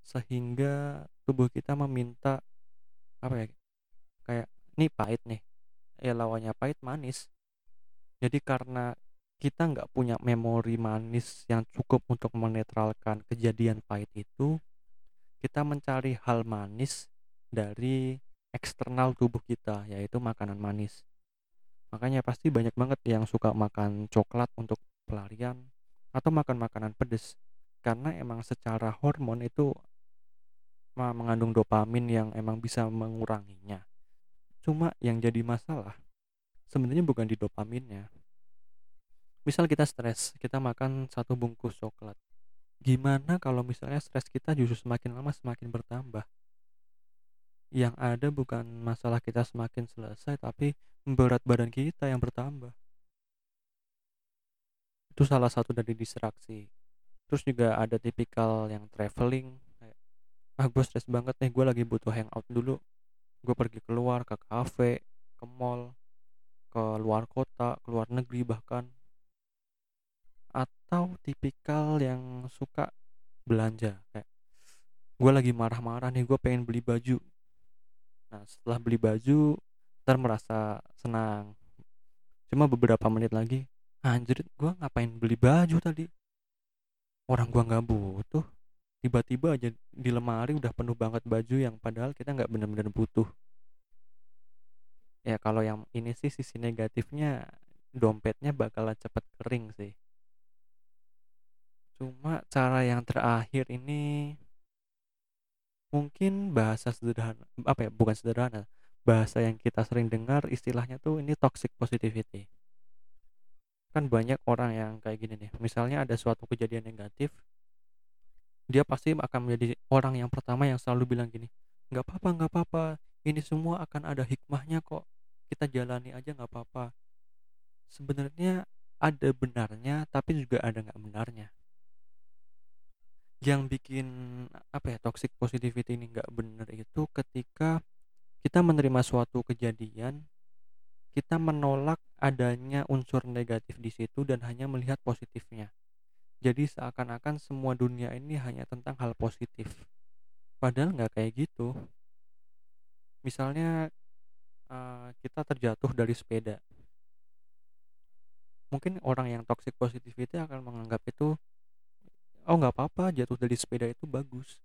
sehingga 0.00 1.04
tubuh 1.28 1.52
kita 1.52 1.76
meminta 1.76 2.40
apa 3.20 3.44
ya 3.44 3.46
kayak 4.24 4.48
ini 4.80 4.86
pahit 4.88 5.20
nih. 5.28 5.40
Ya 6.00 6.16
lawannya 6.16 6.56
pahit 6.56 6.80
manis. 6.80 7.28
Jadi 8.24 8.40
karena 8.40 8.96
kita 9.40 9.68
nggak 9.68 9.92
punya 9.92 10.16
memori 10.24 10.80
manis 10.80 11.44
yang 11.48 11.64
cukup 11.72 12.04
untuk 12.08 12.32
menetralkan 12.36 13.24
kejadian 13.28 13.84
pahit 13.84 14.08
itu 14.16 14.60
kita 15.40 15.64
mencari 15.64 16.20
hal 16.24 16.44
manis 16.44 17.08
dari 17.50 18.18
eksternal 18.54 19.14
tubuh 19.14 19.42
kita 19.42 19.86
yaitu 19.86 20.18
makanan 20.18 20.58
manis. 20.58 21.06
Makanya 21.90 22.22
pasti 22.22 22.50
banyak 22.50 22.74
banget 22.74 23.02
yang 23.06 23.26
suka 23.26 23.50
makan 23.50 24.06
coklat 24.06 24.50
untuk 24.54 24.78
pelarian 25.06 25.58
atau 26.14 26.30
makan 26.30 26.58
makanan 26.58 26.94
pedas 26.94 27.34
karena 27.82 28.14
emang 28.14 28.46
secara 28.46 28.94
hormon 29.02 29.42
itu 29.42 29.74
mengandung 30.94 31.54
dopamin 31.54 32.06
yang 32.06 32.28
emang 32.36 32.60
bisa 32.62 32.86
menguranginya. 32.86 33.86
Cuma 34.60 34.92
yang 35.00 35.18
jadi 35.18 35.40
masalah 35.40 35.96
sebenarnya 36.70 37.02
bukan 37.02 37.26
di 37.26 37.34
dopaminnya. 37.34 38.06
Misal 39.42 39.66
kita 39.66 39.82
stres 39.88 40.36
kita 40.38 40.60
makan 40.62 41.10
satu 41.10 41.34
bungkus 41.34 41.74
coklat. 41.80 42.14
Gimana 42.80 43.40
kalau 43.42 43.64
misalnya 43.66 43.98
stres 43.98 44.28
kita 44.28 44.54
justru 44.54 44.86
semakin 44.86 45.16
lama 45.16 45.32
semakin 45.32 45.68
bertambah 45.72 46.24
yang 47.70 47.94
ada 47.94 48.34
bukan 48.34 48.66
masalah 48.82 49.22
kita 49.22 49.46
semakin 49.46 49.86
selesai 49.86 50.42
tapi 50.42 50.74
berat 51.06 51.42
badan 51.46 51.70
kita 51.70 52.10
yang 52.10 52.18
bertambah. 52.18 52.74
Itu 55.14 55.22
salah 55.22 55.50
satu 55.50 55.70
dari 55.70 55.94
distraksi. 55.94 56.66
Terus 57.30 57.42
juga 57.46 57.78
ada 57.78 57.94
tipikal 57.96 58.66
yang 58.66 58.90
traveling 58.90 59.54
kayak 59.78 59.98
ah 60.58 60.66
gue 60.66 60.82
stres 60.82 61.06
banget 61.06 61.38
nih 61.38 61.50
gue 61.54 61.64
lagi 61.64 61.82
butuh 61.86 62.10
hangout 62.10 62.46
dulu. 62.50 62.76
Gue 63.40 63.54
pergi 63.54 63.80
keluar 63.86 64.26
ke 64.26 64.34
cafe 64.50 65.06
ke 65.38 65.44
mall 65.46 65.94
ke 66.70 66.82
luar 66.98 67.30
kota 67.30 67.78
ke 67.80 67.88
luar 67.88 68.10
negeri 68.10 68.42
bahkan. 68.42 68.90
Atau 70.50 71.14
tipikal 71.22 72.02
yang 72.02 72.50
suka 72.50 72.90
belanja 73.46 74.02
kayak 74.10 74.26
gue 75.20 75.30
lagi 75.30 75.52
marah-marah 75.54 76.10
nih 76.10 76.26
gue 76.26 76.38
pengen 76.40 76.66
beli 76.66 76.82
baju 76.82 77.20
Nah, 78.30 78.46
setelah 78.46 78.78
beli 78.78 78.94
baju, 78.94 79.58
ntar 80.06 80.16
merasa 80.16 80.78
senang. 80.94 81.52
Cuma 82.46 82.70
beberapa 82.70 83.06
menit 83.10 83.34
lagi, 83.34 83.66
anjir, 84.02 84.46
gua 84.54 84.78
ngapain 84.78 85.10
beli 85.18 85.34
baju 85.34 85.76
tadi? 85.82 86.06
Orang 87.26 87.50
gua 87.50 87.66
nggak 87.66 87.84
butuh. 87.86 88.46
Tiba-tiba 89.02 89.56
aja 89.58 89.72
di 89.74 90.10
lemari 90.12 90.54
udah 90.54 90.70
penuh 90.70 90.94
banget 90.94 91.24
baju 91.24 91.56
yang 91.56 91.74
padahal 91.80 92.14
kita 92.14 92.36
nggak 92.36 92.50
benar-benar 92.52 92.86
butuh. 92.92 93.26
Ya 95.24 95.36
kalau 95.36 95.60
yang 95.60 95.84
ini 95.92 96.16
sih 96.16 96.32
sisi 96.32 96.56
negatifnya 96.56 97.44
dompetnya 97.92 98.54
bakalan 98.54 98.96
cepet 98.96 99.24
kering 99.40 99.72
sih. 99.74 99.92
Cuma 102.00 102.40
cara 102.48 102.80
yang 102.86 103.04
terakhir 103.04 103.68
ini 103.68 104.32
mungkin 105.90 106.54
bahasa 106.54 106.94
sederhana 106.94 107.42
apa 107.66 107.86
ya 107.86 107.90
bukan 107.90 108.14
sederhana 108.14 108.70
bahasa 109.02 109.42
yang 109.42 109.58
kita 109.58 109.82
sering 109.82 110.06
dengar 110.06 110.46
istilahnya 110.46 111.02
tuh 111.02 111.18
ini 111.18 111.34
toxic 111.34 111.74
positivity. 111.74 112.46
Kan 113.90 114.06
banyak 114.06 114.38
orang 114.46 114.70
yang 114.74 114.92
kayak 115.02 115.18
gini 115.18 115.34
nih 115.34 115.50
misalnya 115.58 116.06
ada 116.06 116.14
suatu 116.14 116.46
kejadian 116.46 116.86
negatif 116.86 117.34
dia 118.70 118.86
pasti 118.86 119.18
akan 119.18 119.40
menjadi 119.50 119.74
orang 119.90 120.14
yang 120.14 120.30
pertama 120.30 120.62
yang 120.62 120.78
selalu 120.78 121.18
bilang 121.18 121.26
gini 121.26 121.50
nggak 121.90 122.06
apa-apa 122.06 122.28
nggak 122.38 122.50
apa-apa 122.54 122.84
ini 123.26 123.42
semua 123.42 123.82
akan 123.82 124.06
ada 124.06 124.22
hikmahnya 124.22 124.78
kok 124.78 125.02
kita 125.50 125.66
jalani 125.66 126.14
aja 126.14 126.30
nggak 126.30 126.46
apa-apa. 126.46 126.94
Sebenarnya 127.90 128.62
ada 129.02 129.28
benarnya 129.34 130.06
tapi 130.06 130.38
juga 130.46 130.62
ada 130.62 130.86
nggak 130.86 131.00
benarnya 131.02 131.50
yang 133.40 133.64
bikin 133.66 134.06
apa 134.68 134.96
ya 134.96 134.98
toxic 135.00 135.32
positivity 135.40 135.96
ini 135.96 136.12
nggak 136.12 136.28
bener 136.28 136.68
itu 136.76 137.08
ketika 137.08 137.80
kita 138.44 138.60
menerima 138.60 139.00
suatu 139.00 139.40
kejadian 139.40 140.28
kita 141.10 141.42
menolak 141.42 141.98
adanya 142.20 142.86
unsur 142.86 143.26
negatif 143.26 143.80
di 143.82 143.90
situ 143.90 144.22
dan 144.22 144.46
hanya 144.46 144.70
melihat 144.70 145.00
positifnya. 145.02 145.74
Jadi 146.40 146.70
seakan-akan 146.70 147.36
semua 147.36 147.74
dunia 147.76 148.14
ini 148.14 148.38
hanya 148.38 148.64
tentang 148.64 148.96
hal 148.96 149.12
positif. 149.18 149.68
Padahal 150.62 150.94
nggak 150.94 151.12
kayak 151.18 151.44
gitu. 151.44 151.74
Misalnya 153.20 153.92
uh, 154.70 155.12
kita 155.20 155.44
terjatuh 155.44 155.90
dari 155.92 156.14
sepeda. 156.16 156.56
Mungkin 158.70 159.02
orang 159.02 159.34
yang 159.34 159.42
toxic 159.42 159.74
positivity 159.74 160.38
akan 160.38 160.62
menganggap 160.62 161.02
itu 161.10 161.34
oh 162.46 162.56
nggak 162.56 162.72
apa-apa 162.76 163.12
jatuh 163.12 163.36
dari 163.36 163.56
sepeda 163.58 163.88
itu 163.88 164.04
bagus. 164.08 164.60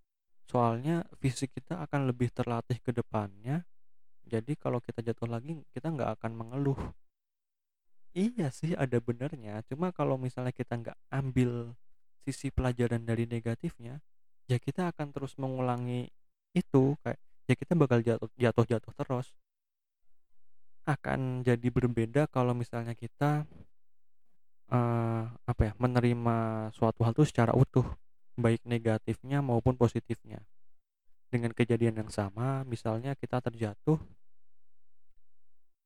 Soalnya 0.45 1.03
fisik 1.17 1.57
kita 1.57 1.81
akan 1.83 2.07
lebih 2.07 2.29
terlatih 2.29 2.77
ke 2.79 2.93
depannya. 2.93 3.65
Jadi 4.25 4.57
kalau 4.57 4.81
kita 4.81 5.01
jatuh 5.01 5.29
lagi 5.29 5.61
kita 5.73 5.89
nggak 5.89 6.19
akan 6.19 6.31
mengeluh. 6.33 6.79
Iya 8.15 8.47
sih 8.47 8.71
ada 8.71 8.95
benernya 9.03 9.59
cuma 9.67 9.91
kalau 9.91 10.15
misalnya 10.15 10.55
kita 10.55 10.79
nggak 10.79 10.95
ambil 11.11 11.75
sisi 12.23 12.47
pelajaran 12.47 13.03
dari 13.03 13.27
negatifnya 13.27 13.99
ya 14.47 14.55
kita 14.55 14.87
akan 14.95 15.11
terus 15.11 15.35
mengulangi 15.35 16.07
itu 16.55 16.95
kayak 17.03 17.19
ya 17.45 17.53
kita 17.59 17.73
bakal 17.75 17.99
jatuh 18.01 18.29
jatuh 18.39 18.65
jatuh 18.65 18.93
terus. 18.95 19.27
Akan 20.85 21.41
jadi 21.41 21.67
berbeda 21.73 22.29
kalau 22.29 22.53
misalnya 22.55 22.93
kita 22.95 23.43
uh, 24.71 25.23
apa 25.45 25.61
ya 25.61 25.73
menerima 25.77 26.69
suatu 26.73 27.05
hal 27.05 27.13
itu 27.13 27.25
secara 27.27 27.53
utuh 27.53 27.85
baik 28.39 28.63
negatifnya 28.65 29.39
maupun 29.43 29.77
positifnya. 29.77 30.43
Dengan 31.29 31.51
kejadian 31.51 32.05
yang 32.05 32.11
sama 32.13 32.63
misalnya 32.63 33.17
kita 33.17 33.41
terjatuh 33.43 33.99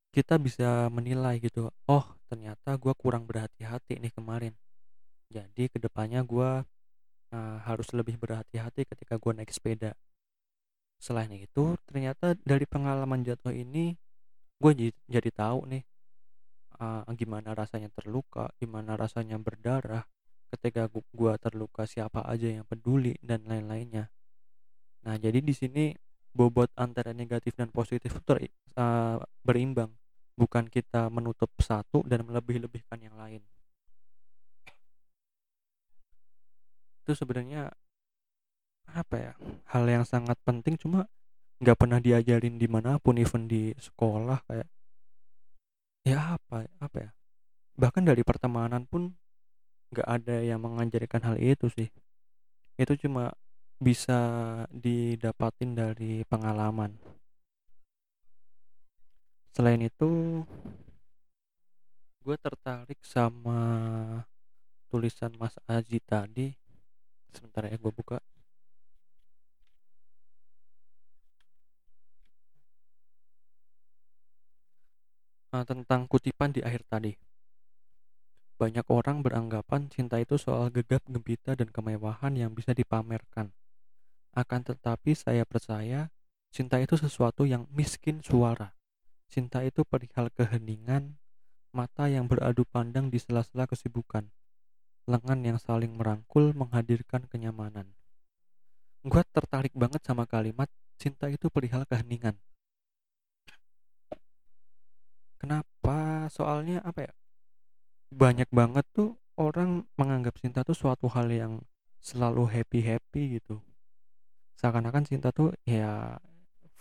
kita 0.09 0.41
bisa 0.41 0.89
menilai 0.89 1.37
gitu 1.37 1.69
oh 1.85 2.05
ternyata 2.29 2.75
gue 2.77 2.93
kurang 2.97 3.25
berhati-hati 3.25 3.97
nih 3.97 4.13
kemarin. 4.13 4.53
Jadi 5.29 5.69
ke 5.69 5.77
depannya 5.77 6.25
gue 6.25 6.65
uh, 7.33 7.57
harus 7.65 7.89
lebih 7.93 8.17
berhati-hati 8.17 8.85
ketika 8.89 9.17
gue 9.21 9.31
naik 9.33 9.53
sepeda. 9.53 9.93
Selain 10.99 11.31
itu 11.31 11.77
ternyata 11.87 12.35
dari 12.43 12.65
pengalaman 12.65 13.23
jatuh 13.23 13.53
ini 13.53 13.95
gue 14.59 14.91
jadi 15.07 15.29
tahu 15.31 15.69
nih 15.71 15.83
uh, 16.79 17.03
gimana 17.13 17.53
rasanya 17.53 17.91
terluka 17.91 18.49
gimana 18.57 18.95
rasanya 18.95 19.37
berdarah 19.37 20.03
ketika 20.49 20.89
gue 20.89 21.33
terluka 21.37 21.85
siapa 21.85 22.25
aja 22.25 22.49
yang 22.49 22.65
peduli 22.65 23.13
dan 23.21 23.45
lain-lainnya. 23.45 24.09
Nah 25.05 25.15
jadi 25.21 25.39
di 25.45 25.53
sini 25.53 25.93
bobot 26.33 26.73
antara 26.73 27.13
negatif 27.13 27.53
dan 27.53 27.69
positif 27.69 28.17
itu 28.17 28.49
uh, 28.75 29.21
berimbang. 29.45 29.93
Bukan 30.39 30.71
kita 30.71 31.11
menutup 31.11 31.51
satu 31.59 31.99
dan 32.07 32.23
melebih-lebihkan 32.23 32.97
yang 33.03 33.19
lain. 33.19 33.43
Itu 37.03 37.11
sebenarnya 37.11 37.75
apa 38.89 39.15
ya 39.21 39.33
hal 39.69 39.85
yang 39.85 40.01
sangat 40.07 40.39
penting 40.41 40.73
cuma 40.79 41.05
nggak 41.61 41.77
pernah 41.77 41.99
diajarin 42.01 42.57
di 42.57 42.65
mana 42.65 42.97
pun 42.97 43.19
even 43.21 43.45
di 43.45 43.75
sekolah 43.77 44.41
kayak 44.49 44.65
ya 46.09 46.37
apa 46.39 46.65
apa 46.81 46.97
ya 46.97 47.11
bahkan 47.79 48.03
dari 48.03 48.25
pertemanan 48.27 48.83
pun 48.83 49.15
nggak 49.89 50.05
ada 50.05 50.37
yang 50.45 50.61
mengajarkan 50.61 51.21
hal 51.25 51.37
itu 51.41 51.65
sih. 51.73 51.89
Itu 52.77 52.93
cuma 52.99 53.33
bisa 53.81 54.19
didapatin 54.69 55.73
dari 55.73 56.21
pengalaman. 56.29 56.93
Selain 59.55 59.81
itu 59.81 60.43
gue 62.21 62.37
tertarik 62.37 63.01
sama 63.01 63.59
tulisan 64.93 65.33
Mas 65.39 65.57
Aji 65.65 65.97
tadi. 66.05 66.53
Sebentar 67.33 67.65
ya 67.65 67.77
gue 67.79 67.93
buka 67.93 68.21
nah, 75.51 75.65
tentang 75.65 76.05
kutipan 76.05 76.53
di 76.53 76.61
akhir 76.61 76.85
tadi 76.89 77.13
banyak 78.59 78.85
orang 78.91 79.23
beranggapan 79.23 79.87
cinta 79.87 80.19
itu 80.19 80.35
soal 80.35 80.67
gegap 80.67 81.03
gempita 81.07 81.55
dan 81.55 81.71
kemewahan 81.71 82.35
yang 82.35 82.51
bisa 82.51 82.75
dipamerkan 82.75 83.55
akan 84.35 84.61
tetapi 84.61 85.17
saya 85.17 85.41
percaya 85.43 86.13
cinta 86.49 86.81
itu 86.81 86.97
sesuatu 86.97 87.45
yang 87.45 87.65
miskin 87.73 88.21
suara. 88.21 88.73
Cinta 89.29 89.61
itu 89.61 89.85
perihal 89.85 90.33
keheningan, 90.33 91.21
mata 91.69 92.09
yang 92.09 92.25
beradu 92.25 92.65
pandang 92.65 93.13
di 93.13 93.21
sela-sela 93.21 93.69
kesibukan, 93.69 94.25
lengan 95.05 95.39
yang 95.45 95.57
saling 95.61 95.93
merangkul 95.93 96.49
menghadirkan 96.57 97.29
kenyamanan. 97.29 97.93
Gue 99.05 99.21
tertarik 99.29 99.71
banget 99.77 100.01
sama 100.01 100.25
kalimat 100.25 100.67
cinta 100.97 101.29
itu 101.29 101.47
perihal 101.53 101.85
keheningan. 101.85 102.35
Kenapa? 105.39 106.27
Soalnya 106.27 106.83
apa 106.83 107.07
ya? 107.07 107.13
Banyak 108.11 108.51
banget 108.51 108.85
tuh 108.91 109.15
orang 109.39 109.87
menganggap 109.95 110.35
cinta 110.35 110.67
tuh 110.67 110.75
suatu 110.75 111.07
hal 111.07 111.31
yang 111.31 111.63
selalu 112.03 112.47
happy-happy 112.47 113.39
gitu 113.39 113.63
seakan-akan 114.59 115.07
cinta 115.07 115.31
tuh 115.31 115.55
ya 115.63 116.19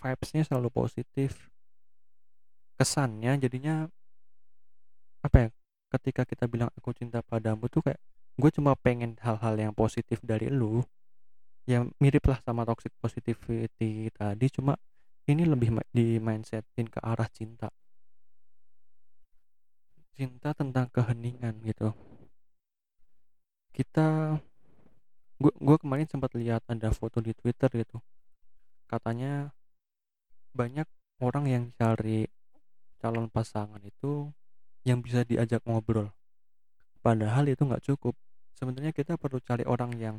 vibesnya 0.03 0.43
selalu 0.43 0.71
positif 0.71 1.51
kesannya 2.75 3.39
jadinya 3.39 3.87
apa 5.23 5.37
ya 5.39 5.49
ketika 5.95 6.23
kita 6.27 6.51
bilang 6.51 6.71
aku 6.75 6.91
cinta 6.95 7.23
padamu 7.23 7.71
tuh 7.71 7.87
kayak 7.87 8.03
gue 8.39 8.51
cuma 8.55 8.75
pengen 8.79 9.19
hal-hal 9.23 9.55
yang 9.59 9.75
positif 9.75 10.19
dari 10.23 10.51
lu 10.51 10.83
yang 11.67 11.91
mirip 12.03 12.27
lah 12.27 12.39
sama 12.43 12.67
toxic 12.67 12.91
positivity 12.99 14.11
tadi 14.15 14.47
cuma 14.51 14.79
ini 15.31 15.47
lebih 15.47 15.79
di 15.91 16.19
mindsetin 16.19 16.87
ke 16.91 16.99
arah 17.03 17.27
cinta 17.31 17.71
cinta 20.19 20.51
tentang 20.51 20.91
keheningan 20.91 21.63
gitu. 21.63 21.95
Kita 23.71 24.35
gue 25.39 25.77
kemarin 25.79 26.11
sempat 26.11 26.35
lihat 26.35 26.67
ada 26.67 26.91
foto 26.91 27.23
di 27.23 27.31
Twitter 27.39 27.71
gitu. 27.71 28.03
Katanya 28.91 29.55
banyak 30.51 30.91
orang 31.23 31.47
yang 31.47 31.65
cari 31.79 32.27
calon 32.99 33.31
pasangan 33.31 33.79
itu 33.87 34.35
yang 34.83 34.99
bisa 34.99 35.23
diajak 35.23 35.63
ngobrol. 35.63 36.11
Padahal 36.99 37.47
itu 37.47 37.63
nggak 37.63 37.87
cukup. 37.87 38.19
Sebenarnya 38.59 38.91
kita 38.91 39.15
perlu 39.15 39.39
cari 39.39 39.63
orang 39.63 39.95
yang 40.03 40.19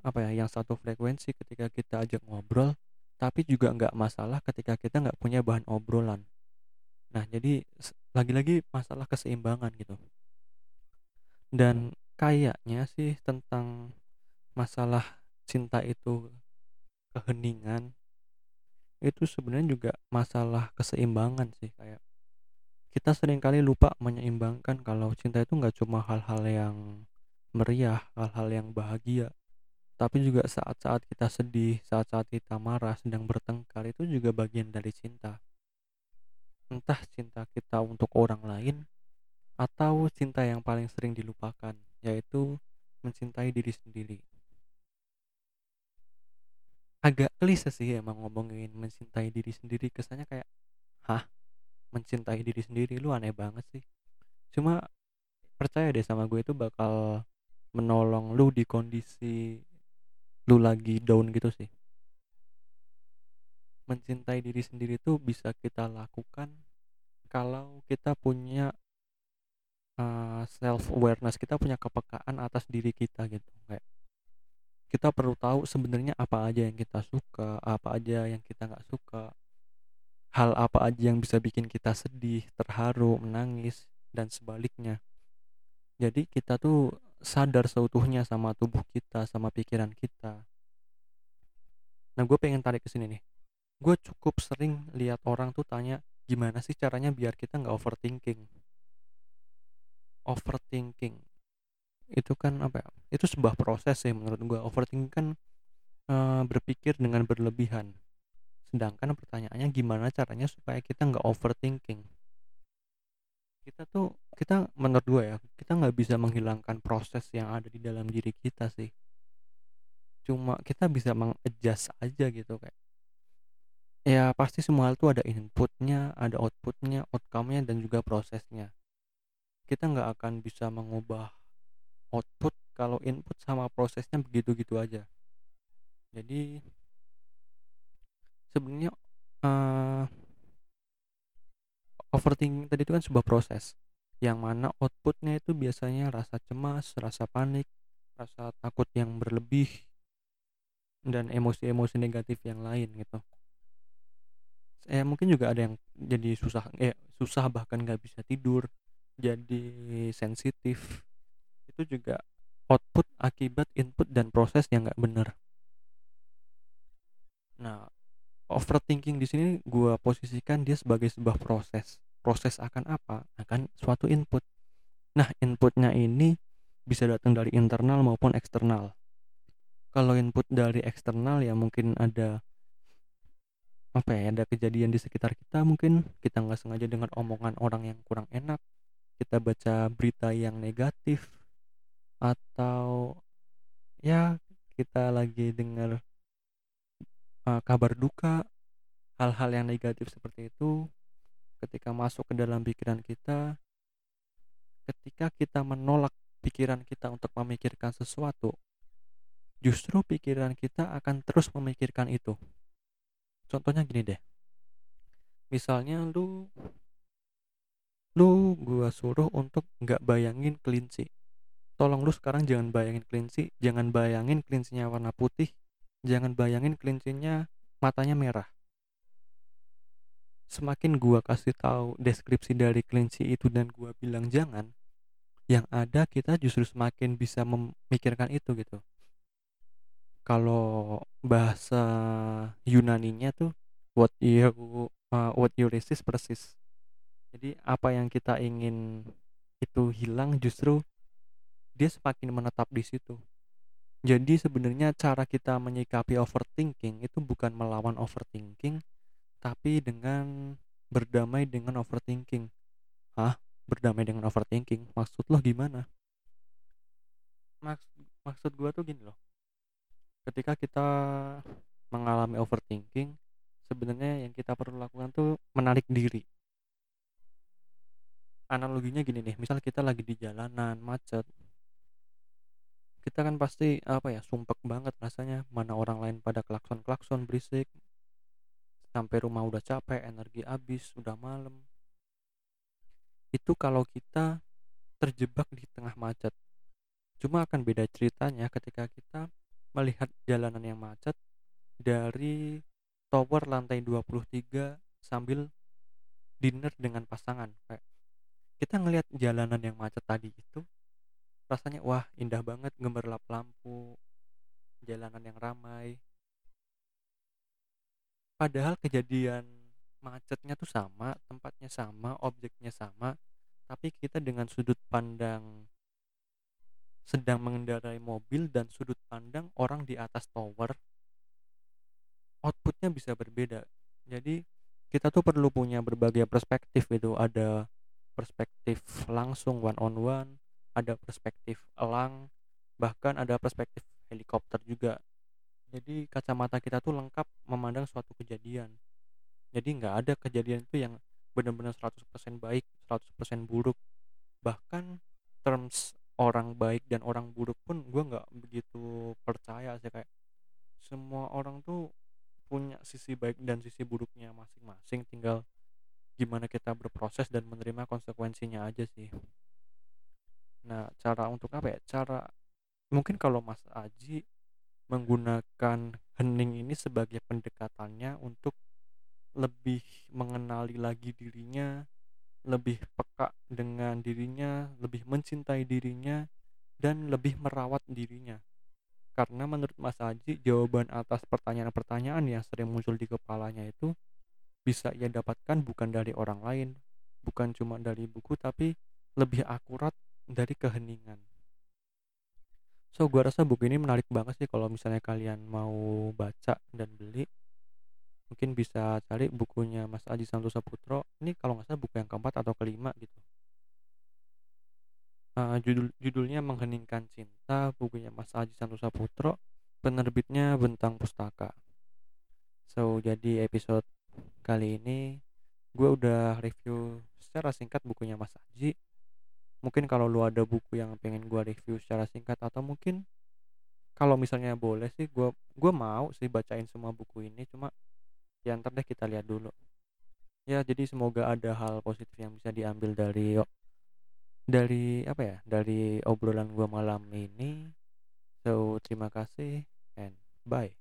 apa 0.00 0.24
ya 0.24 0.30
yang 0.32 0.48
satu 0.48 0.80
frekuensi 0.80 1.36
ketika 1.36 1.68
kita 1.68 2.06
ajak 2.06 2.22
ngobrol 2.24 2.78
tapi 3.18 3.42
juga 3.42 3.74
nggak 3.74 3.92
masalah 3.98 4.38
ketika 4.46 4.78
kita 4.78 5.02
nggak 5.02 5.18
punya 5.18 5.42
bahan 5.42 5.66
obrolan 5.66 6.22
nah 7.14 7.24
jadi 7.28 7.64
lagi-lagi 8.12 8.64
masalah 8.74 9.08
keseimbangan 9.08 9.72
gitu. 9.76 9.96
Dan 11.48 11.96
kayaknya 12.18 12.84
sih 12.92 13.16
tentang 13.24 13.96
masalah 14.52 15.22
cinta 15.46 15.80
itu 15.86 16.28
keheningan 17.14 17.94
itu 18.98 19.22
sebenarnya 19.24 19.78
juga 19.78 19.92
masalah 20.10 20.74
keseimbangan 20.74 21.54
sih 21.56 21.70
kayak 21.78 22.02
kita 22.90 23.14
sering 23.14 23.38
kali 23.38 23.62
lupa 23.62 23.94
menyeimbangkan 24.02 24.82
kalau 24.82 25.14
cinta 25.14 25.38
itu 25.38 25.54
nggak 25.54 25.78
cuma 25.78 26.02
hal-hal 26.02 26.42
yang 26.42 26.76
meriah 27.54 28.02
hal-hal 28.18 28.50
yang 28.50 28.68
bahagia 28.74 29.30
tapi 29.94 30.26
juga 30.26 30.42
saat-saat 30.50 31.06
kita 31.06 31.30
sedih 31.30 31.78
saat-saat 31.86 32.26
kita 32.26 32.58
marah 32.58 32.98
sedang 32.98 33.22
bertengkar 33.22 33.86
itu 33.86 34.02
juga 34.02 34.34
bagian 34.34 34.74
dari 34.74 34.90
cinta 34.90 35.38
entah 36.68 37.00
cinta 37.16 37.48
kita 37.56 37.80
untuk 37.80 38.12
orang 38.16 38.40
lain 38.44 38.76
atau 39.58 40.06
cinta 40.12 40.44
yang 40.44 40.60
paling 40.60 40.86
sering 40.92 41.16
dilupakan 41.16 41.74
yaitu 42.04 42.60
mencintai 43.02 43.50
diri 43.50 43.72
sendiri. 43.74 44.18
Agak 47.02 47.30
klise 47.40 47.70
sih 47.72 47.96
emang 47.96 48.20
ngomongin 48.20 48.70
mencintai 48.74 49.32
diri 49.32 49.50
sendiri 49.54 49.88
kesannya 49.88 50.26
kayak 50.28 50.48
hah? 51.08 51.24
Mencintai 51.94 52.44
diri 52.44 52.60
sendiri? 52.60 53.00
Lu 53.00 53.16
aneh 53.16 53.32
banget 53.32 53.64
sih. 53.72 53.82
Cuma 54.52 54.82
percaya 55.58 55.90
deh 55.90 56.04
sama 56.04 56.28
gue 56.30 56.44
itu 56.44 56.54
bakal 56.54 57.26
menolong 57.74 58.32
lu 58.38 58.54
di 58.54 58.62
kondisi 58.62 59.58
lu 60.48 60.56
lagi 60.56 61.02
down 61.04 61.28
gitu 61.34 61.52
sih 61.52 61.68
mencintai 63.88 64.44
diri 64.44 64.60
sendiri 64.60 65.00
itu 65.00 65.16
bisa 65.16 65.56
kita 65.56 65.88
lakukan 65.88 66.52
kalau 67.32 67.80
kita 67.88 68.12
punya 68.12 68.76
uh, 69.96 70.44
self 70.48 70.88
awareness 70.92 71.36
kita 71.36 71.56
punya 71.56 71.76
kepekaan 71.76 72.40
atas 72.40 72.64
diri 72.68 72.92
kita 72.92 73.24
gitu. 73.28 73.52
Kayak 73.68 73.84
kita 74.88 75.12
perlu 75.12 75.36
tahu 75.36 75.68
sebenarnya 75.68 76.16
apa 76.16 76.48
aja 76.48 76.64
yang 76.64 76.76
kita 76.76 77.04
suka 77.04 77.60
apa 77.60 77.96
aja 77.96 78.24
yang 78.24 78.40
kita 78.40 78.64
nggak 78.64 78.86
suka 78.88 79.36
hal 80.32 80.56
apa 80.56 80.88
aja 80.88 81.12
yang 81.12 81.20
bisa 81.20 81.36
bikin 81.40 81.68
kita 81.68 81.92
sedih 81.92 82.44
terharu 82.56 83.20
menangis 83.20 83.88
dan 84.12 84.32
sebaliknya. 84.32 85.00
Jadi 86.00 86.24
kita 86.30 86.56
tuh 86.56 86.94
sadar 87.18 87.66
seutuhnya 87.66 88.22
sama 88.22 88.54
tubuh 88.54 88.80
kita 88.94 89.26
sama 89.26 89.50
pikiran 89.50 89.90
kita. 89.92 90.46
Nah 92.16 92.22
gue 92.24 92.38
pengen 92.40 92.62
tarik 92.64 92.86
ke 92.86 92.88
sini 92.88 93.18
nih 93.18 93.27
gue 93.78 93.94
cukup 94.02 94.42
sering 94.42 94.82
lihat 94.90 95.22
orang 95.22 95.54
tuh 95.54 95.62
tanya 95.62 96.02
gimana 96.26 96.58
sih 96.60 96.74
caranya 96.74 97.14
biar 97.14 97.38
kita 97.38 97.62
nggak 97.62 97.74
overthinking? 97.74 98.40
Overthinking 100.26 101.14
itu 102.08 102.32
kan 102.34 102.58
apa 102.64 102.82
ya? 102.82 102.88
Itu 103.14 103.30
sebuah 103.30 103.54
proses 103.54 103.96
sih 104.02 104.12
menurut 104.12 104.40
gue 104.40 104.58
overthinking 104.58 105.12
kan 105.12 105.26
e, 106.10 106.14
berpikir 106.44 106.98
dengan 106.98 107.22
berlebihan. 107.24 107.94
Sedangkan 108.68 109.14
pertanyaannya 109.16 109.68
gimana 109.72 110.10
caranya 110.12 110.50
supaya 110.50 110.82
kita 110.82 111.08
nggak 111.08 111.24
overthinking? 111.24 112.02
Kita 113.62 113.84
tuh 113.88 114.16
kita 114.34 114.68
menurut 114.74 115.06
gue 115.06 115.22
ya 115.32 115.36
kita 115.54 115.76
nggak 115.76 115.94
bisa 115.94 116.14
menghilangkan 116.18 116.80
proses 116.82 117.28
yang 117.30 117.52
ada 117.52 117.68
di 117.70 117.78
dalam 117.78 118.10
diri 118.10 118.34
kita 118.34 118.68
sih. 118.74 118.90
Cuma 120.26 120.60
kita 120.60 120.90
bisa 120.92 121.16
mengadjust 121.16 121.88
aja 122.04 122.26
gitu 122.28 122.60
kayak 122.60 122.77
ya 124.08 124.32
pasti 124.32 124.64
semua 124.64 124.88
hal 124.88 124.96
itu 124.96 125.06
ada 125.12 125.20
inputnya 125.28 126.16
ada 126.16 126.40
outputnya 126.40 127.04
outcome-nya 127.12 127.60
dan 127.68 127.76
juga 127.84 128.00
prosesnya. 128.00 128.72
Kita 129.68 129.84
nggak 129.84 130.16
akan 130.16 130.40
bisa 130.40 130.72
mengubah 130.72 131.28
output 132.08 132.56
kalau 132.72 132.96
input 133.04 133.36
sama 133.44 133.68
prosesnya 133.68 134.16
begitu-gitu 134.16 134.80
aja. 134.80 135.04
Jadi 136.16 136.64
sebenarnya 138.56 138.90
uh, 139.44 140.08
overthinking 142.16 142.72
tadi 142.72 142.82
itu 142.88 142.92
kan 142.96 143.04
sebuah 143.04 143.24
proses 143.28 143.76
yang 144.24 144.40
mana 144.40 144.72
outputnya 144.80 145.36
itu 145.36 145.52
biasanya 145.52 146.10
rasa 146.10 146.40
cemas 146.48 146.96
rasa 146.98 147.28
panik 147.28 147.68
rasa 148.18 148.50
takut 148.58 148.88
yang 148.96 149.20
berlebih 149.20 149.68
dan 151.06 151.30
emosi-emosi 151.30 152.00
negatif 152.02 152.42
yang 152.42 152.66
lain 152.66 152.90
gitu 152.98 153.22
eh 154.88 155.04
mungkin 155.04 155.28
juga 155.28 155.52
ada 155.52 155.68
yang 155.68 155.74
jadi 155.94 156.32
susah 156.34 156.64
eh 156.80 156.96
susah 157.20 157.52
bahkan 157.52 157.84
nggak 157.84 158.00
bisa 158.00 158.24
tidur 158.24 158.66
jadi 159.20 159.62
sensitif. 160.14 161.04
Itu 161.68 161.84
juga 161.84 162.22
output 162.72 163.04
akibat 163.20 163.68
input 163.76 164.08
dan 164.08 164.32
proses 164.32 164.64
yang 164.72 164.88
nggak 164.88 165.00
benar. 165.00 165.28
Nah 167.60 167.90
overthinking 168.48 169.20
di 169.20 169.26
sini 169.28 169.46
gue 169.66 169.92
posisikan 170.00 170.64
dia 170.64 170.78
sebagai 170.78 171.12
sebuah 171.12 171.36
proses. 171.36 172.00
Proses 172.24 172.56
akan 172.56 172.88
apa? 172.88 173.28
Akan 173.36 173.68
suatu 173.76 174.08
input. 174.08 174.40
Nah 175.18 175.28
inputnya 175.44 175.92
ini 175.92 176.38
bisa 176.88 177.04
datang 177.04 177.36
dari 177.36 177.52
internal 177.52 178.00
maupun 178.00 178.32
eksternal. 178.32 178.96
Kalau 179.92 180.16
input 180.16 180.48
dari 180.48 180.80
eksternal 180.80 181.44
ya 181.44 181.52
mungkin 181.52 181.92
ada 182.00 182.40
apa 183.96 184.10
ya 184.12 184.30
ada 184.30 184.44
kejadian 184.44 184.92
di 184.92 185.00
sekitar 185.00 185.32
kita 185.32 185.64
mungkin 185.64 186.04
kita 186.20 186.44
nggak 186.44 186.60
sengaja 186.60 186.86
dengan 186.86 187.08
omongan 187.16 187.56
orang 187.58 187.88
yang 187.88 187.98
kurang 188.04 188.28
enak 188.28 188.60
kita 189.16 189.40
baca 189.40 189.88
berita 189.90 190.30
yang 190.30 190.60
negatif 190.60 191.26
atau 192.20 193.16
ya 193.98 194.38
kita 194.78 195.10
lagi 195.10 195.50
dengar 195.50 195.98
uh, 197.48 197.60
kabar 197.64 197.96
duka 197.98 198.46
hal-hal 199.18 199.50
yang 199.50 199.66
negatif 199.66 200.12
seperti 200.12 200.52
itu 200.52 200.86
ketika 201.58 201.90
masuk 201.90 202.22
ke 202.30 202.34
dalam 202.38 202.62
pikiran 202.62 203.02
kita 203.02 203.58
ketika 204.86 205.32
kita 205.34 205.66
menolak 205.66 206.14
pikiran 206.44 206.86
kita 206.86 207.10
untuk 207.10 207.34
memikirkan 207.34 207.90
sesuatu 207.90 208.54
justru 209.58 210.06
pikiran 210.06 210.54
kita 210.54 210.94
akan 210.94 211.26
terus 211.26 211.50
memikirkan 211.50 212.06
itu 212.06 212.38
contohnya 213.48 213.82
gini 213.82 214.14
deh. 214.14 214.20
Misalnya 215.48 216.04
lu 216.04 216.46
lu 218.12 218.54
gua 218.60 218.92
suruh 218.92 219.32
untuk 219.32 219.64
nggak 219.80 220.04
bayangin 220.04 220.60
kelinci. 220.60 221.08
Tolong 221.78 222.04
lu 222.04 222.12
sekarang 222.12 222.44
jangan 222.44 222.68
bayangin 222.74 223.04
kelinci 223.06 223.54
jangan 223.58 223.94
bayangin 223.94 224.42
kelincinya 224.44 224.90
warna 224.90 225.14
putih 225.14 225.54
jangan 226.02 226.34
bayangin 226.34 226.76
kelincinya 226.76 227.48
matanya 227.80 228.14
merah. 228.18 228.48
Semakin 230.48 230.96
gua 230.96 231.20
kasih 231.20 231.54
tahu 231.56 231.94
deskripsi 232.00 232.56
dari 232.56 232.84
kelinci 232.84 233.24
itu 233.24 233.48
dan 233.48 233.68
gua 233.72 233.96
bilang 233.96 234.28
jangan 234.28 234.72
yang 235.48 235.64
ada 235.72 236.04
kita 236.04 236.36
justru 236.36 236.64
semakin 236.68 237.16
bisa 237.16 237.40
memikirkan 237.40 238.28
itu 238.28 238.52
gitu 238.52 238.84
kalau 240.28 241.00
bahasa 241.24 241.80
Yunaninya 242.68 243.32
tuh 243.32 243.56
what 243.96 244.12
you 244.20 244.52
uh, 245.08 245.32
what 245.32 245.48
you 245.56 245.72
resist 245.72 246.04
persis. 246.04 246.52
Jadi 247.32 247.56
apa 247.64 247.96
yang 247.96 248.12
kita 248.12 248.36
ingin 248.36 249.08
itu 249.64 249.88
hilang 249.88 250.36
justru 250.36 250.84
dia 251.72 251.88
semakin 251.88 252.28
menetap 252.28 252.68
di 252.68 252.84
situ. 252.84 253.16
Jadi 254.04 254.36
sebenarnya 254.36 254.92
cara 254.92 255.24
kita 255.24 255.56
menyikapi 255.56 256.20
overthinking 256.20 257.08
itu 257.08 257.18
bukan 257.24 257.50
melawan 257.56 257.96
overthinking 257.96 258.84
tapi 259.40 259.80
dengan 259.80 260.54
berdamai 260.92 261.48
dengan 261.48 261.80
overthinking. 261.80 262.52
Hah? 263.16 263.40
Berdamai 263.64 264.04
dengan 264.04 264.28
overthinking? 264.28 264.92
Maksud 264.92 265.24
lo 265.32 265.40
gimana? 265.40 265.88
Maks 267.64 267.88
maksud 268.28 268.52
gua 268.60 268.76
tuh 268.76 268.84
gini 268.84 269.00
loh 269.08 269.16
ketika 270.28 270.52
kita 270.60 270.86
mengalami 271.88 272.36
overthinking 272.36 273.16
sebenarnya 273.64 274.28
yang 274.28 274.32
kita 274.36 274.52
perlu 274.52 274.76
lakukan 274.76 275.08
tuh 275.08 275.40
menarik 275.56 275.88
diri. 275.88 276.20
Analoginya 278.48 279.00
gini 279.00 279.24
nih 279.24 279.36
misal 279.40 279.60
kita 279.60 279.80
lagi 279.80 280.04
di 280.04 280.16
jalanan 280.20 280.76
macet. 280.84 281.24
Kita 283.00 283.24
kan 283.24 283.40
pasti 283.40 283.80
apa 283.88 284.12
ya 284.12 284.20
sumpek 284.20 284.60
banget 284.60 284.92
rasanya 285.00 285.48
mana 285.48 285.72
orang 285.72 286.00
lain 286.00 286.16
pada 286.20 286.44
klakson 286.44 286.84
klakson 286.84 287.24
berisik. 287.24 287.68
Sampai 288.92 289.24
rumah 289.24 289.44
udah 289.44 289.60
capek 289.64 290.04
energi 290.04 290.44
habis 290.44 290.92
udah 290.96 291.16
malam. 291.16 291.56
Itu 293.32 293.52
kalau 293.52 293.84
kita 293.84 294.40
terjebak 294.96 295.48
di 295.52 295.64
tengah 295.72 295.92
macet. 295.96 296.32
Cuma 297.20 297.44
akan 297.44 297.64
beda 297.64 297.84
ceritanya 297.92 298.48
ketika 298.48 298.88
kita 298.88 299.28
melihat 299.76 300.08
jalanan 300.24 300.62
yang 300.64 300.78
macet 300.80 301.14
dari 301.78 302.60
tower 303.08 303.46
lantai 303.48 303.80
23 303.80 304.76
sambil 305.00 305.48
dinner 306.38 306.72
dengan 306.78 307.02
pasangan 307.08 307.50
kayak 307.66 307.84
kita 308.58 308.74
ngelihat 308.78 309.06
jalanan 309.14 309.62
yang 309.62 309.76
macet 309.78 310.02
tadi 310.02 310.34
itu 310.34 310.60
rasanya 311.48 311.80
wah 311.80 312.04
indah 312.18 312.42
banget 312.44 312.74
gemerlap 312.76 313.22
lampu 313.30 313.96
jalanan 314.84 315.22
yang 315.24 315.38
ramai. 315.38 315.96
Padahal 318.38 318.78
kejadian 318.78 319.46
macetnya 319.98 320.54
tuh 320.54 320.68
sama 320.68 321.18
tempatnya 321.26 321.66
sama 321.66 322.14
objeknya 322.22 322.70
sama 322.70 323.18
tapi 323.66 323.90
kita 323.98 324.22
dengan 324.22 324.46
sudut 324.46 324.78
pandang 324.86 325.66
sedang 327.08 327.40
mengendarai 327.40 327.96
mobil 327.96 328.52
dan 328.52 328.68
sudut 328.68 329.00
pandang 329.08 329.48
orang 329.56 329.88
di 329.88 329.96
atas 329.96 330.28
tower 330.28 330.76
outputnya 332.44 332.92
bisa 332.92 333.16
berbeda. 333.16 333.64
Jadi 334.04 334.44
kita 334.92 335.08
tuh 335.08 335.24
perlu 335.24 335.48
punya 335.48 335.80
berbagai 335.80 336.28
perspektif 336.28 336.84
itu 336.92 337.16
ada 337.16 337.64
perspektif 338.12 338.84
langsung 339.08 339.64
one 339.64 339.80
on 339.80 339.96
one 339.96 340.30
ada 340.76 341.00
perspektif 341.00 341.64
elang 341.80 342.28
bahkan 342.78 343.18
ada 343.18 343.40
perspektif 343.40 343.82
helikopter 344.12 344.62
juga. 344.62 345.02
Jadi 345.74 346.06
kacamata 346.06 346.62
kita 346.62 346.78
tuh 346.78 346.94
lengkap 346.94 347.26
memandang 347.50 347.84
suatu 347.84 348.14
kejadian. 348.14 348.70
Jadi 349.50 349.68
nggak 349.80 349.94
ada 350.04 350.12
kejadian 350.14 350.62
itu 350.62 350.76
yang 350.80 350.96
benar-benar 351.34 351.74
100% 351.74 352.38
baik 352.38 352.64
100% 352.86 353.44
buruk. 353.44 353.76
Bahkan 354.46 355.02
terms 355.42 355.97
orang 356.18 356.58
baik 356.58 356.82
dan 356.90 357.00
orang 357.06 357.30
buruk 357.30 357.56
pun 357.62 357.86
gue 357.86 358.02
nggak 358.02 358.26
begitu 358.34 359.14
percaya 359.22 359.78
sih 359.78 359.90
kayak 359.90 360.10
semua 360.82 361.30
orang 361.30 361.62
tuh 361.62 361.94
punya 362.50 362.80
sisi 362.82 363.14
baik 363.14 363.38
dan 363.38 363.62
sisi 363.62 363.86
buruknya 363.86 364.34
masing-masing 364.34 365.06
tinggal 365.06 365.46
gimana 366.18 366.50
kita 366.50 366.74
berproses 366.74 367.30
dan 367.30 367.46
menerima 367.46 367.86
konsekuensinya 367.86 368.66
aja 368.66 368.82
sih. 368.90 369.06
Nah 370.66 370.90
cara 370.98 371.30
untuk 371.30 371.54
apa 371.54 371.70
ya? 371.70 371.78
Cara 371.86 372.26
mungkin 372.90 373.14
kalau 373.14 373.38
Mas 373.38 373.62
Aji 373.70 374.26
menggunakan 374.90 375.94
hening 376.18 376.52
ini 376.64 376.74
sebagai 376.74 377.22
pendekatannya 377.28 378.18
untuk 378.18 378.56
lebih 379.38 379.84
mengenali 380.10 380.80
lagi 380.80 381.14
dirinya 381.14 381.86
lebih 382.46 382.78
peka 382.94 383.34
dengan 383.48 383.98
dirinya, 383.98 384.70
lebih 384.78 385.02
mencintai 385.08 385.66
dirinya, 385.66 386.26
dan 386.78 387.10
lebih 387.10 387.34
merawat 387.38 387.82
dirinya. 387.90 388.38
Karena 389.18 389.50
menurut 389.50 389.74
Mas 389.82 389.98
Haji, 389.98 390.38
jawaban 390.46 390.86
atas 390.94 391.26
pertanyaan-pertanyaan 391.26 392.22
yang 392.30 392.42
sering 392.46 392.70
muncul 392.70 392.94
di 392.94 393.10
kepalanya 393.10 393.66
itu 393.66 393.90
bisa 394.62 394.94
ia 394.94 395.10
dapatkan 395.10 395.58
bukan 395.66 395.90
dari 395.90 396.14
orang 396.14 396.40
lain, 396.46 396.68
bukan 397.26 397.50
cuma 397.50 397.82
dari 397.82 398.06
buku, 398.06 398.38
tapi 398.38 398.78
lebih 399.18 399.42
akurat 399.42 399.90
dari 400.30 400.54
keheningan. 400.54 401.18
So, 402.94 403.10
gua 403.10 403.26
rasa 403.26 403.42
buku 403.42 403.66
ini 403.66 403.78
menarik 403.78 404.06
banget 404.06 404.38
sih 404.38 404.48
kalau 404.50 404.70
misalnya 404.70 405.02
kalian 405.02 405.42
mau 405.46 406.10
baca 406.14 406.58
dan 406.70 406.88
beli 406.94 407.26
mungkin 408.28 408.52
bisa 408.52 409.00
cari 409.08 409.32
bukunya 409.32 409.88
Mas 409.88 410.04
Aji 410.04 410.28
Santosa 410.28 410.60
Putro. 410.60 411.08
Ini 411.24 411.32
kalau 411.36 411.56
nggak 411.56 411.72
salah 411.72 411.80
buku 411.80 411.94
yang 411.96 412.08
keempat 412.08 412.44
atau 412.44 412.52
kelima 412.52 412.92
gitu. 413.00 413.18
Uh, 415.38 415.56
judul 415.62 415.88
judulnya 416.02 416.42
mengheningkan 416.44 417.06
cinta 417.16 417.72
bukunya 417.76 418.12
Mas 418.12 418.30
Aji 418.36 418.52
Santosa 418.54 418.92
Putro. 418.92 419.40
Penerbitnya 419.80 420.58
Bentang 420.60 421.00
Pustaka. 421.00 421.54
So 422.68 423.00
jadi 423.00 423.48
episode 423.48 423.86
kali 424.44 424.76
ini 424.76 425.22
gue 425.72 425.88
udah 425.88 426.42
review 426.42 427.00
secara 427.22 427.54
singkat 427.54 427.80
bukunya 427.86 428.18
Mas 428.18 428.32
Aji 428.52 428.74
mungkin 429.58 429.90
kalau 429.90 430.06
lu 430.06 430.22
ada 430.22 430.46
buku 430.46 430.78
yang 430.78 430.94
pengen 430.98 431.26
gue 431.26 431.42
review 431.42 431.82
secara 431.82 432.06
singkat 432.06 432.38
atau 432.38 432.62
mungkin 432.62 433.02
kalau 433.98 434.14
misalnya 434.14 434.54
boleh 434.54 434.94
sih 434.94 435.10
gue 435.10 435.34
gue 435.58 435.72
mau 435.74 436.14
sih 436.14 436.30
bacain 436.30 436.70
semua 436.70 436.94
buku 436.94 437.26
ini. 437.26 437.42
Cuma 437.50 437.74
ya 438.46 438.54
ntar 438.58 438.72
deh 438.74 438.86
kita 438.86 439.04
lihat 439.10 439.26
dulu. 439.26 439.50
Ya 440.48 440.64
jadi 440.64 440.86
semoga 440.88 441.28
ada 441.28 441.52
hal 441.52 441.84
positif 441.84 442.14
yang 442.16 442.32
bisa 442.38 442.48
diambil 442.54 442.96
dari 442.96 443.36
dari 444.48 445.04
apa 445.04 445.22
ya 445.22 445.36
dari 445.44 446.00
obrolan 446.06 446.48
gue 446.54 446.66
malam 446.70 447.04
ini. 447.12 447.68
So 448.46 448.78
terima 448.80 449.10
kasih 449.12 449.66
and 449.98 450.14
bye 450.46 450.77